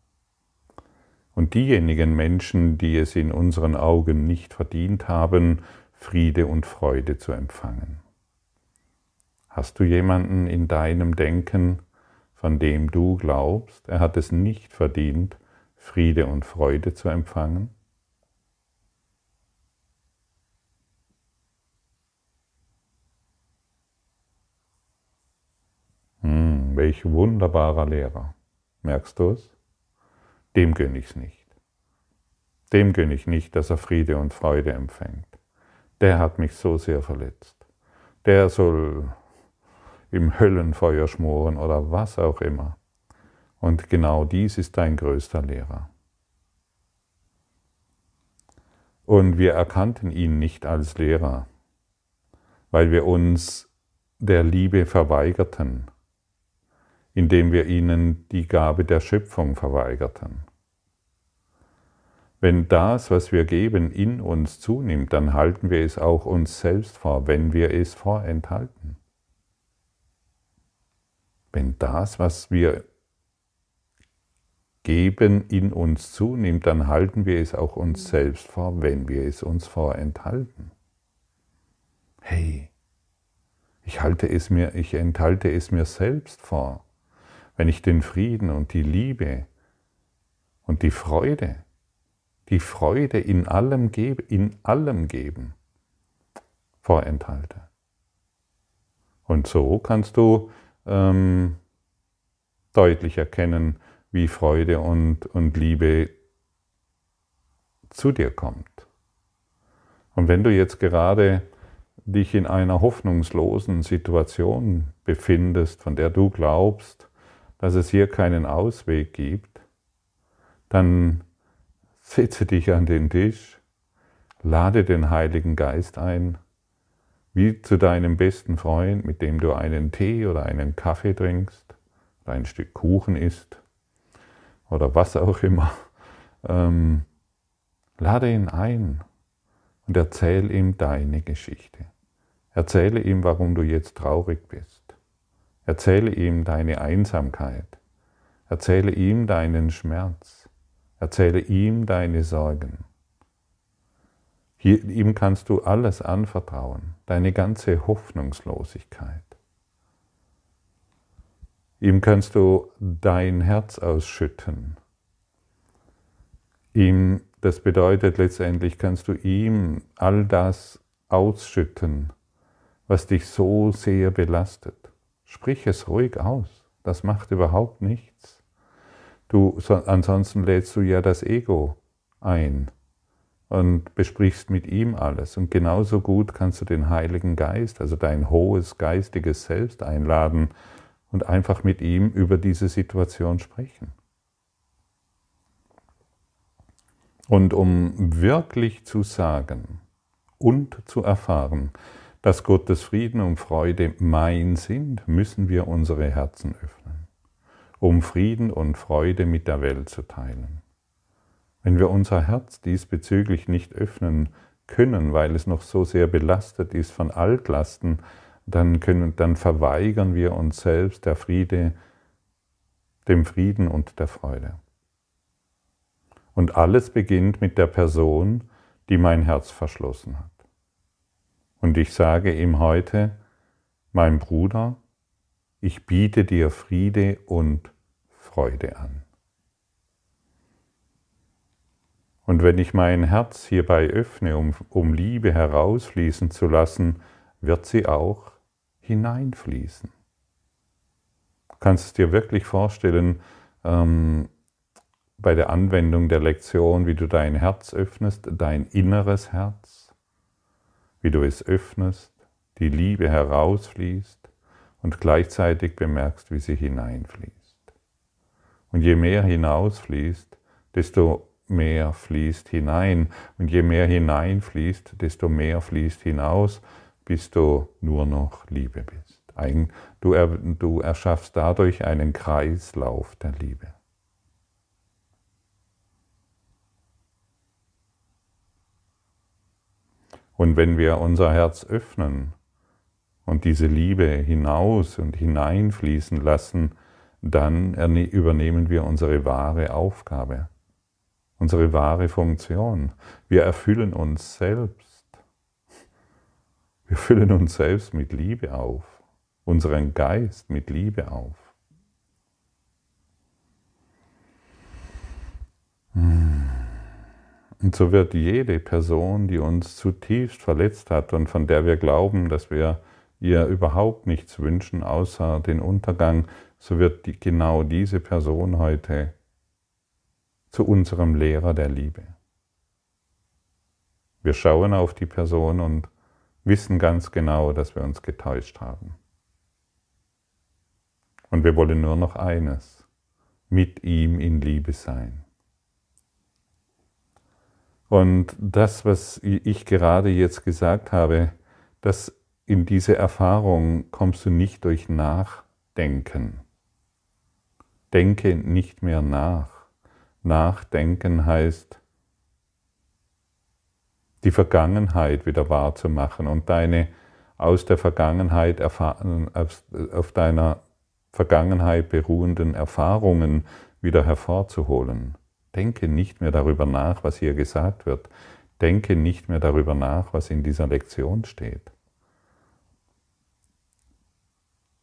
Und 1.35 1.55
diejenigen 1.55 2.15
Menschen, 2.15 2.79
die 2.79 2.97
es 2.97 3.17
in 3.17 3.33
unseren 3.33 3.77
Augen 3.77 4.27
nicht 4.27 4.55
verdient 4.55 5.09
haben, 5.09 5.61
Friede 5.93 6.47
und 6.47 6.67
Freude 6.67 7.17
zu 7.17 7.33
empfangen. 7.33 7.99
Hast 9.49 9.81
du 9.81 9.85
jemanden 9.85 10.47
in 10.47 10.69
deinem 10.69 11.17
Denken, 11.17 11.81
von 12.35 12.59
dem 12.59 12.91
du 12.91 13.17
glaubst, 13.17 13.89
er 13.89 13.99
hat 13.99 14.17
es 14.17 14.31
nicht 14.31 14.73
verdient, 14.73 15.37
Friede 15.77 16.27
und 16.27 16.45
Freude 16.45 16.95
zu 16.95 17.09
empfangen? 17.09 17.71
Welch 26.79 27.05
wunderbarer 27.05 27.85
Lehrer. 27.85 28.35
Merkst 28.83 29.19
du 29.19 29.33
es? 29.33 29.51
Dem 30.57 30.73
gönne 30.73 30.99
ich 30.99 31.07
es 31.07 31.17
nicht. 31.17 31.47
Dem 32.73 32.93
gönne 32.93 33.15
ich 33.15 33.27
nicht, 33.27 33.57
dass 33.57 33.69
er 33.69 33.77
Friede 33.77 34.17
und 34.17 34.33
Freude 34.33 34.73
empfängt. 34.73 35.27
Der 36.01 36.19
hat 36.19 36.39
mich 36.39 36.55
so 36.55 36.79
sehr 36.79 37.03
verletzt. 37.03 37.67
Der 38.25 38.49
soll 38.49 39.13
im 40.11 40.39
Höllenfeuer 40.39 41.09
schmoren 41.09 41.57
oder 41.57 41.91
was 41.91 42.19
auch 42.19 42.41
immer. 42.41 42.77
Und 43.61 43.91
genau 43.91 44.25
dies 44.25 44.57
ist 44.57 44.77
dein 44.77 44.97
größter 44.97 45.43
Lehrer. 45.43 45.91
Und 49.05 49.37
wir 49.37 49.55
erkannten 49.55 50.13
ihn 50.13 50.39
nicht 50.39 50.65
als 50.65 50.97
Lehrer, 50.97 51.47
weil 52.71 52.93
wir 52.93 53.05
uns 53.05 53.69
der 54.19 54.45
Liebe 54.45 54.87
verweigerten, 54.87 55.87
indem 57.19 57.51
wir 57.51 57.67
ihnen 57.67 58.29
die 58.29 58.47
Gabe 58.47 58.85
der 58.85 59.01
Schöpfung 59.01 59.57
verweigerten. 59.57 60.45
Wenn 62.41 62.69
das, 62.69 63.11
was 63.11 63.33
wir 63.33 63.45
geben, 63.45 63.91
in 63.91 64.21
uns 64.21 64.61
zunimmt, 64.61 65.13
dann 65.13 65.33
halten 65.33 65.69
wir 65.69 65.85
es 65.85 65.99
auch 65.99 66.27
uns 66.27 66.61
selbst 66.61 66.97
vor, 66.97 67.27
wenn 67.27 67.53
wir 67.53 67.75
es 67.75 67.95
vorenthalten. 67.95 68.99
Wenn 71.51 71.77
das, 71.81 72.21
was 72.21 72.53
wir 72.53 72.85
geben, 74.85 75.49
in 75.49 75.73
uns 75.73 76.13
zunimmt, 76.13 76.69
dann 76.69 76.87
halten 76.87 77.27
wir 77.27 77.41
es 77.41 77.53
auch 77.53 77.75
uns 77.75 78.09
selbst 78.09 78.47
vor, 78.47 78.81
wenn 78.81 79.09
wir 79.09 79.25
es 79.25 79.43
uns 79.43 79.67
vorenthalten. 79.67 80.71
Hey, 82.21 82.71
ich 83.83 84.03
halte 84.03 84.29
es 84.29 84.51
mir, 84.51 84.77
ich 84.77 84.95
enthalte 84.95 85.51
es 85.51 85.73
mir 85.73 85.85
selbst 85.85 86.41
vor, 86.41 86.85
wenn 87.59 87.69
ich 87.69 87.83
den 87.83 88.03
Frieden 88.03 88.51
und 88.51 88.73
die 88.73 88.85
Liebe 88.85 89.47
und 90.63 90.83
die 90.83 90.93
Freude, 90.93 91.57
die 92.51 92.61
Freude 92.61 93.19
in 93.19 93.49
allem 93.49 93.91
gebe, 93.91 94.23
in 94.23 94.57
allem 94.63 95.09
geben, 95.09 95.55
vorenthalte. 96.81 97.63
Und 99.25 99.49
so 99.49 99.81
kannst 99.81 100.17
du 100.17 100.53
ähm, 100.87 101.57
deutlich 102.75 103.19
erkennen, 103.19 103.81
wie 104.13 104.29
Freude 104.29 104.79
und, 104.79 105.27
und 105.27 105.57
Liebe 105.57 106.11
zu 107.91 108.13
dir 108.13 108.31
kommt. 108.31 108.87
Und 110.15 110.29
wenn 110.29 110.45
du 110.45 110.51
jetzt 110.51 110.79
gerade 110.79 111.43
dich 112.05 112.37
in 112.37 112.47
einer 112.47 112.81
hoffnungslosen 112.81 113.83
Situation 113.83 114.93
befindest, 115.05 115.83
von 115.83 115.97
der 115.97 116.09
du 116.09 116.31
glaubst, 116.31 117.08
dass 117.59 117.75
es 117.75 117.91
hier 117.91 118.09
keinen 118.09 118.47
Ausweg 118.47 119.13
gibt, 119.13 119.61
dann 120.69 121.23
setze 122.01 122.47
dich 122.47 122.73
an 122.73 122.87
den 122.87 123.11
Tisch, 123.11 123.59
lade 124.43 124.85
den 124.85 125.11
Heiligen 125.11 125.57
Geist 125.57 125.99
ein 125.99 126.39
wie 127.35 127.63
zu 127.63 127.77
deinem 127.77 128.17
besten 128.17 128.57
Freund, 128.57 129.05
mit 129.05 129.23
dem 129.23 129.39
du 129.39 129.53
einen 129.53 129.93
Tee 129.93 130.27
oder 130.27 130.47
einen 130.47 130.75
Kaffee 130.75 131.15
trinkst, 131.15 131.77
oder 132.25 132.33
ein 132.33 132.47
Stück 132.47 132.75
Kuchen 132.75 133.15
isst 133.17 133.63
oder 134.71 134.95
was 134.95 135.17
auch 135.17 135.43
immer. 135.43 135.71
Ähm, 136.47 137.03
lade 137.99 138.33
ihn 138.33 138.49
ein 138.49 139.03
und 139.87 139.97
erzähl 139.97 140.51
ihm 140.51 140.77
deine 140.77 141.23
Geschichte. 141.23 141.87
Erzähle 142.53 143.01
ihm, 143.01 143.25
warum 143.25 143.55
du 143.55 143.63
jetzt 143.63 143.97
traurig 143.97 144.49
bist. 144.49 144.88
Erzähle 145.69 146.15
ihm 146.15 146.45
deine 146.45 146.81
Einsamkeit. 146.81 147.77
Erzähle 148.49 148.91
ihm 148.91 149.27
deinen 149.27 149.69
Schmerz. 149.71 150.49
Erzähle 150.99 151.41
ihm 151.41 151.85
deine 151.85 152.25
Sorgen. 152.25 152.87
Hier, 154.57 154.83
ihm 154.83 155.15
kannst 155.15 155.51
du 155.51 155.61
alles 155.61 156.01
anvertrauen, 156.01 156.95
deine 157.05 157.33
ganze 157.33 157.87
Hoffnungslosigkeit. 157.87 159.23
Ihm 161.81 162.01
kannst 162.01 162.35
du 162.35 162.73
dein 162.81 163.43
Herz 163.43 163.79
ausschütten. 163.79 164.79
Ihm, 166.73 167.21
das 167.43 167.61
bedeutet 167.61 168.17
letztendlich, 168.17 168.79
kannst 168.79 169.07
du 169.07 169.13
ihm 169.13 169.83
all 169.97 170.25
das 170.25 170.81
ausschütten, 171.11 172.15
was 172.87 173.07
dich 173.07 173.27
so 173.27 173.71
sehr 173.71 174.11
belastet. 174.11 174.89
Sprich 175.29 175.67
es 175.67 175.89
ruhig 175.89 176.19
aus. 176.19 176.65
Das 176.83 177.05
macht 177.05 177.31
überhaupt 177.33 177.83
nichts. 177.83 178.43
Du, 179.29 179.59
ansonsten 179.85 180.43
lädst 180.43 180.75
du 180.75 180.81
ja 180.81 181.03
das 181.03 181.23
Ego 181.23 181.77
ein 182.19 182.71
und 183.51 183.95
besprichst 183.95 184.49
mit 184.49 184.67
ihm 184.67 184.95
alles. 184.95 185.37
Und 185.37 185.51
genauso 185.51 186.01
gut 186.01 186.33
kannst 186.33 186.63
du 186.63 186.65
den 186.65 186.89
Heiligen 186.89 187.37
Geist, 187.37 187.83
also 187.83 187.95
dein 187.95 188.31
hohes 188.31 188.79
geistiges 188.79 189.45
Selbst 189.45 189.83
einladen 189.83 190.49
und 191.13 191.27
einfach 191.27 191.63
mit 191.63 191.83
ihm 191.83 192.09
über 192.09 192.39
diese 192.39 192.69
Situation 192.69 193.39
sprechen. 193.39 193.93
Und 197.29 197.53
um 197.53 198.23
wirklich 198.23 198.87
zu 198.87 199.03
sagen 199.03 199.83
und 200.39 200.79
zu 200.87 201.03
erfahren, 201.03 201.71
dass 202.23 202.43
Gottes 202.43 202.83
Frieden 202.83 203.21
und 203.21 203.37
Freude 203.37 203.95
mein 203.99 204.57
sind, 204.57 205.07
müssen 205.07 205.49
wir 205.49 205.69
unsere 205.69 206.11
Herzen 206.11 206.55
öffnen, 206.63 207.07
um 207.79 208.03
Frieden 208.03 208.51
und 208.51 208.77
Freude 208.77 209.25
mit 209.25 209.47
der 209.47 209.61
Welt 209.61 209.89
zu 209.89 210.03
teilen. 210.03 210.63
Wenn 211.63 211.79
wir 211.79 211.91
unser 211.91 212.27
Herz 212.27 212.61
diesbezüglich 212.61 213.49
nicht 213.49 213.75
öffnen 213.75 214.31
können, 214.67 215.13
weil 215.13 215.35
es 215.35 215.47
noch 215.47 215.63
so 215.63 215.85
sehr 215.85 216.07
belastet 216.07 216.75
ist 216.75 216.91
von 216.93 217.11
Altlasten, 217.11 217.99
dann, 218.47 218.81
können, 218.81 219.15
dann 219.17 219.37
verweigern 219.37 220.15
wir 220.15 220.35
uns 220.35 220.61
selbst 220.61 221.05
der 221.07 221.17
Friede, 221.17 221.75
dem 223.07 223.25
Frieden 223.25 223.69
und 223.69 223.99
der 223.99 224.09
Freude. 224.09 224.55
Und 226.35 226.57
alles 226.57 226.91
beginnt 226.91 227.41
mit 227.41 227.59
der 227.59 227.67
Person, 227.67 228.45
die 228.89 228.99
mein 228.99 229.23
Herz 229.23 229.51
verschlossen 229.51 230.19
hat. 230.19 230.38
Und 231.61 231.77
ich 231.77 231.93
sage 231.93 232.33
ihm 232.33 232.59
heute, 232.59 233.17
mein 233.93 234.19
Bruder, 234.19 234.77
ich 235.61 235.87
biete 235.87 236.25
dir 236.25 236.51
Friede 236.51 237.19
und 237.27 237.73
Freude 238.11 238.77
an. 238.77 239.03
Und 242.25 242.43
wenn 242.43 242.59
ich 242.59 242.75
mein 242.75 243.05
Herz 243.05 243.47
hierbei 243.47 243.87
öffne, 243.89 244.37
um, 244.37 244.55
um 244.69 244.93
Liebe 244.93 245.33
herausfließen 245.33 246.31
zu 246.31 246.47
lassen, 246.47 247.03
wird 247.41 247.65
sie 247.65 247.87
auch 247.87 248.33
hineinfließen. 248.81 249.91
Du 251.49 251.57
kannst 251.59 251.87
es 251.87 251.93
dir 251.95 252.13
wirklich 252.13 252.45
vorstellen, 252.45 253.21
ähm, 253.65 254.29
bei 255.17 255.35
der 255.35 255.51
Anwendung 255.51 256.09
der 256.09 256.21
Lektion, 256.21 256.87
wie 256.87 256.95
du 256.95 257.07
dein 257.09 257.35
Herz 257.35 257.75
öffnest, 257.75 258.29
dein 258.31 258.67
inneres 258.67 259.33
Herz, 259.33 259.88
wie 261.01 261.11
du 261.11 261.23
es 261.23 261.45
öffnest, 261.47 262.13
die 262.59 262.69
Liebe 262.69 263.09
herausfließt 263.09 264.29
und 264.83 265.01
gleichzeitig 265.01 265.77
bemerkst, 265.77 266.31
wie 266.31 266.41
sie 266.41 266.57
hineinfließt. 266.57 267.35
Und 268.73 268.83
je 268.83 268.97
mehr 268.97 269.23
hinausfließt, 269.23 270.37
desto 270.75 271.29
mehr 271.49 271.93
fließt 271.93 272.49
hinein. 272.49 273.09
Und 273.39 273.51
je 273.51 273.63
mehr 273.63 273.87
hineinfließt, 273.87 275.01
desto 275.01 275.29
mehr 275.29 275.61
fließt 275.61 276.03
hinaus, 276.03 276.61
bis 277.05 277.31
du 277.31 277.69
nur 277.81 278.07
noch 278.07 278.49
Liebe 278.51 278.83
bist. 278.85 279.19
Du, 280.01 280.15
du 280.59 280.81
erschaffst 280.81 281.37
dadurch 281.37 281.85
einen 281.85 282.13
Kreislauf 282.13 283.15
der 283.17 283.33
Liebe. 283.33 283.78
Und 290.39 290.57
wenn 290.57 290.79
wir 290.79 290.97
unser 290.99 291.35
Herz 291.35 291.67
öffnen 291.67 292.33
und 293.27 293.45
diese 293.45 293.67
Liebe 293.67 294.07
hinaus 294.07 294.99
und 294.99 295.17
hineinfließen 295.17 296.17
lassen, 296.17 296.73
dann 297.21 297.75
übernehmen 297.75 298.71
wir 298.71 298.85
unsere 298.85 299.27
wahre 299.27 299.75
Aufgabe 299.75 300.49
unsere 301.39 301.73
wahre 301.73 302.09
Funktion. 302.09 302.93
Wir 303.29 303.43
erfüllen 303.43 303.93
uns 303.93 304.37
selbst. 304.37 305.07
Wir 306.87 306.97
füllen 306.97 307.31
uns 307.33 307.55
selbst 307.55 307.95
mit 307.95 308.13
Liebe 308.13 308.55
auf, 308.55 308.85
unseren 309.45 309.95
Geist 309.95 310.51
mit 310.51 310.71
Liebe 310.71 311.11
auf. 311.11 311.37
Und 317.61 317.75
so 317.75 317.91
wird 317.91 318.15
jede 318.15 318.61
Person, 318.61 319.27
die 319.27 319.39
uns 319.39 319.77
zutiefst 319.77 320.41
verletzt 320.41 320.91
hat 320.91 321.13
und 321.13 321.29
von 321.29 321.47
der 321.47 321.67
wir 321.67 321.77
glauben, 321.77 322.29
dass 322.29 322.51
wir 322.51 322.81
ihr 323.21 323.47
überhaupt 323.47 324.07
nichts 324.07 324.39
wünschen, 324.39 324.85
außer 324.85 325.41
den 325.41 325.61
Untergang, 325.61 326.29
so 326.59 326.79
wird 326.79 327.07
die, 327.07 327.19
genau 327.19 327.65
diese 327.65 327.99
Person 327.99 328.59
heute 328.59 329.13
zu 330.51 330.65
unserem 330.65 331.15
Lehrer 331.15 331.53
der 331.53 331.69
Liebe. 331.69 332.03
Wir 334.23 334.35
schauen 334.35 334.73
auf 334.73 334.95
die 334.95 335.07
Person 335.07 335.61
und 335.61 335.89
wissen 336.45 336.79
ganz 336.79 337.11
genau, 337.11 337.53
dass 337.53 337.75
wir 337.75 337.83
uns 337.83 338.03
getäuscht 338.03 338.61
haben. 338.61 338.95
Und 341.31 341.45
wir 341.45 341.57
wollen 341.57 341.81
nur 341.81 341.97
noch 341.97 342.17
eines, 342.17 342.87
mit 343.49 343.85
ihm 343.85 344.19
in 344.21 344.41
Liebe 344.41 344.73
sein. 344.73 345.25
Und 347.89 348.37
das, 348.39 348.85
was 348.85 349.19
ich 349.23 349.65
gerade 349.65 350.11
jetzt 350.11 350.45
gesagt 350.45 350.93
habe, 350.93 351.33
dass 351.81 352.15
in 352.45 352.67
diese 352.67 352.97
Erfahrung 352.97 353.91
kommst 353.91 354.27
du 354.27 354.31
nicht 354.31 354.65
durch 354.65 354.89
Nachdenken. 354.89 356.41
Denke 357.93 358.37
nicht 358.37 358.83
mehr 358.83 359.01
nach. 359.01 359.51
Nachdenken 360.23 361.25
heißt, 361.25 361.81
die 364.25 364.31
Vergangenheit 364.31 365.25
wieder 365.27 365.49
wahrzumachen 365.49 366.27
und 366.27 366.51
deine 366.51 366.89
aus 367.39 367.65
der 367.65 367.79
Vergangenheit 367.79 368.61
auf 368.61 370.13
deiner 370.13 370.61
Vergangenheit 371.13 371.89
beruhenden 371.89 372.55
Erfahrungen 372.55 373.47
wieder 373.81 374.05
hervorzuholen. 374.05 375.15
Denke 375.55 375.89
nicht 375.89 376.21
mehr 376.21 376.31
darüber 376.31 376.67
nach, 376.67 377.05
was 377.05 377.19
hier 377.19 377.35
gesagt 377.35 377.87
wird. 377.87 378.09
Denke 378.61 378.97
nicht 378.97 379.29
mehr 379.29 379.41
darüber 379.41 379.75
nach, 379.75 380.13
was 380.13 380.31
in 380.31 380.43
dieser 380.43 380.67
Lektion 380.67 381.25
steht. 381.25 381.71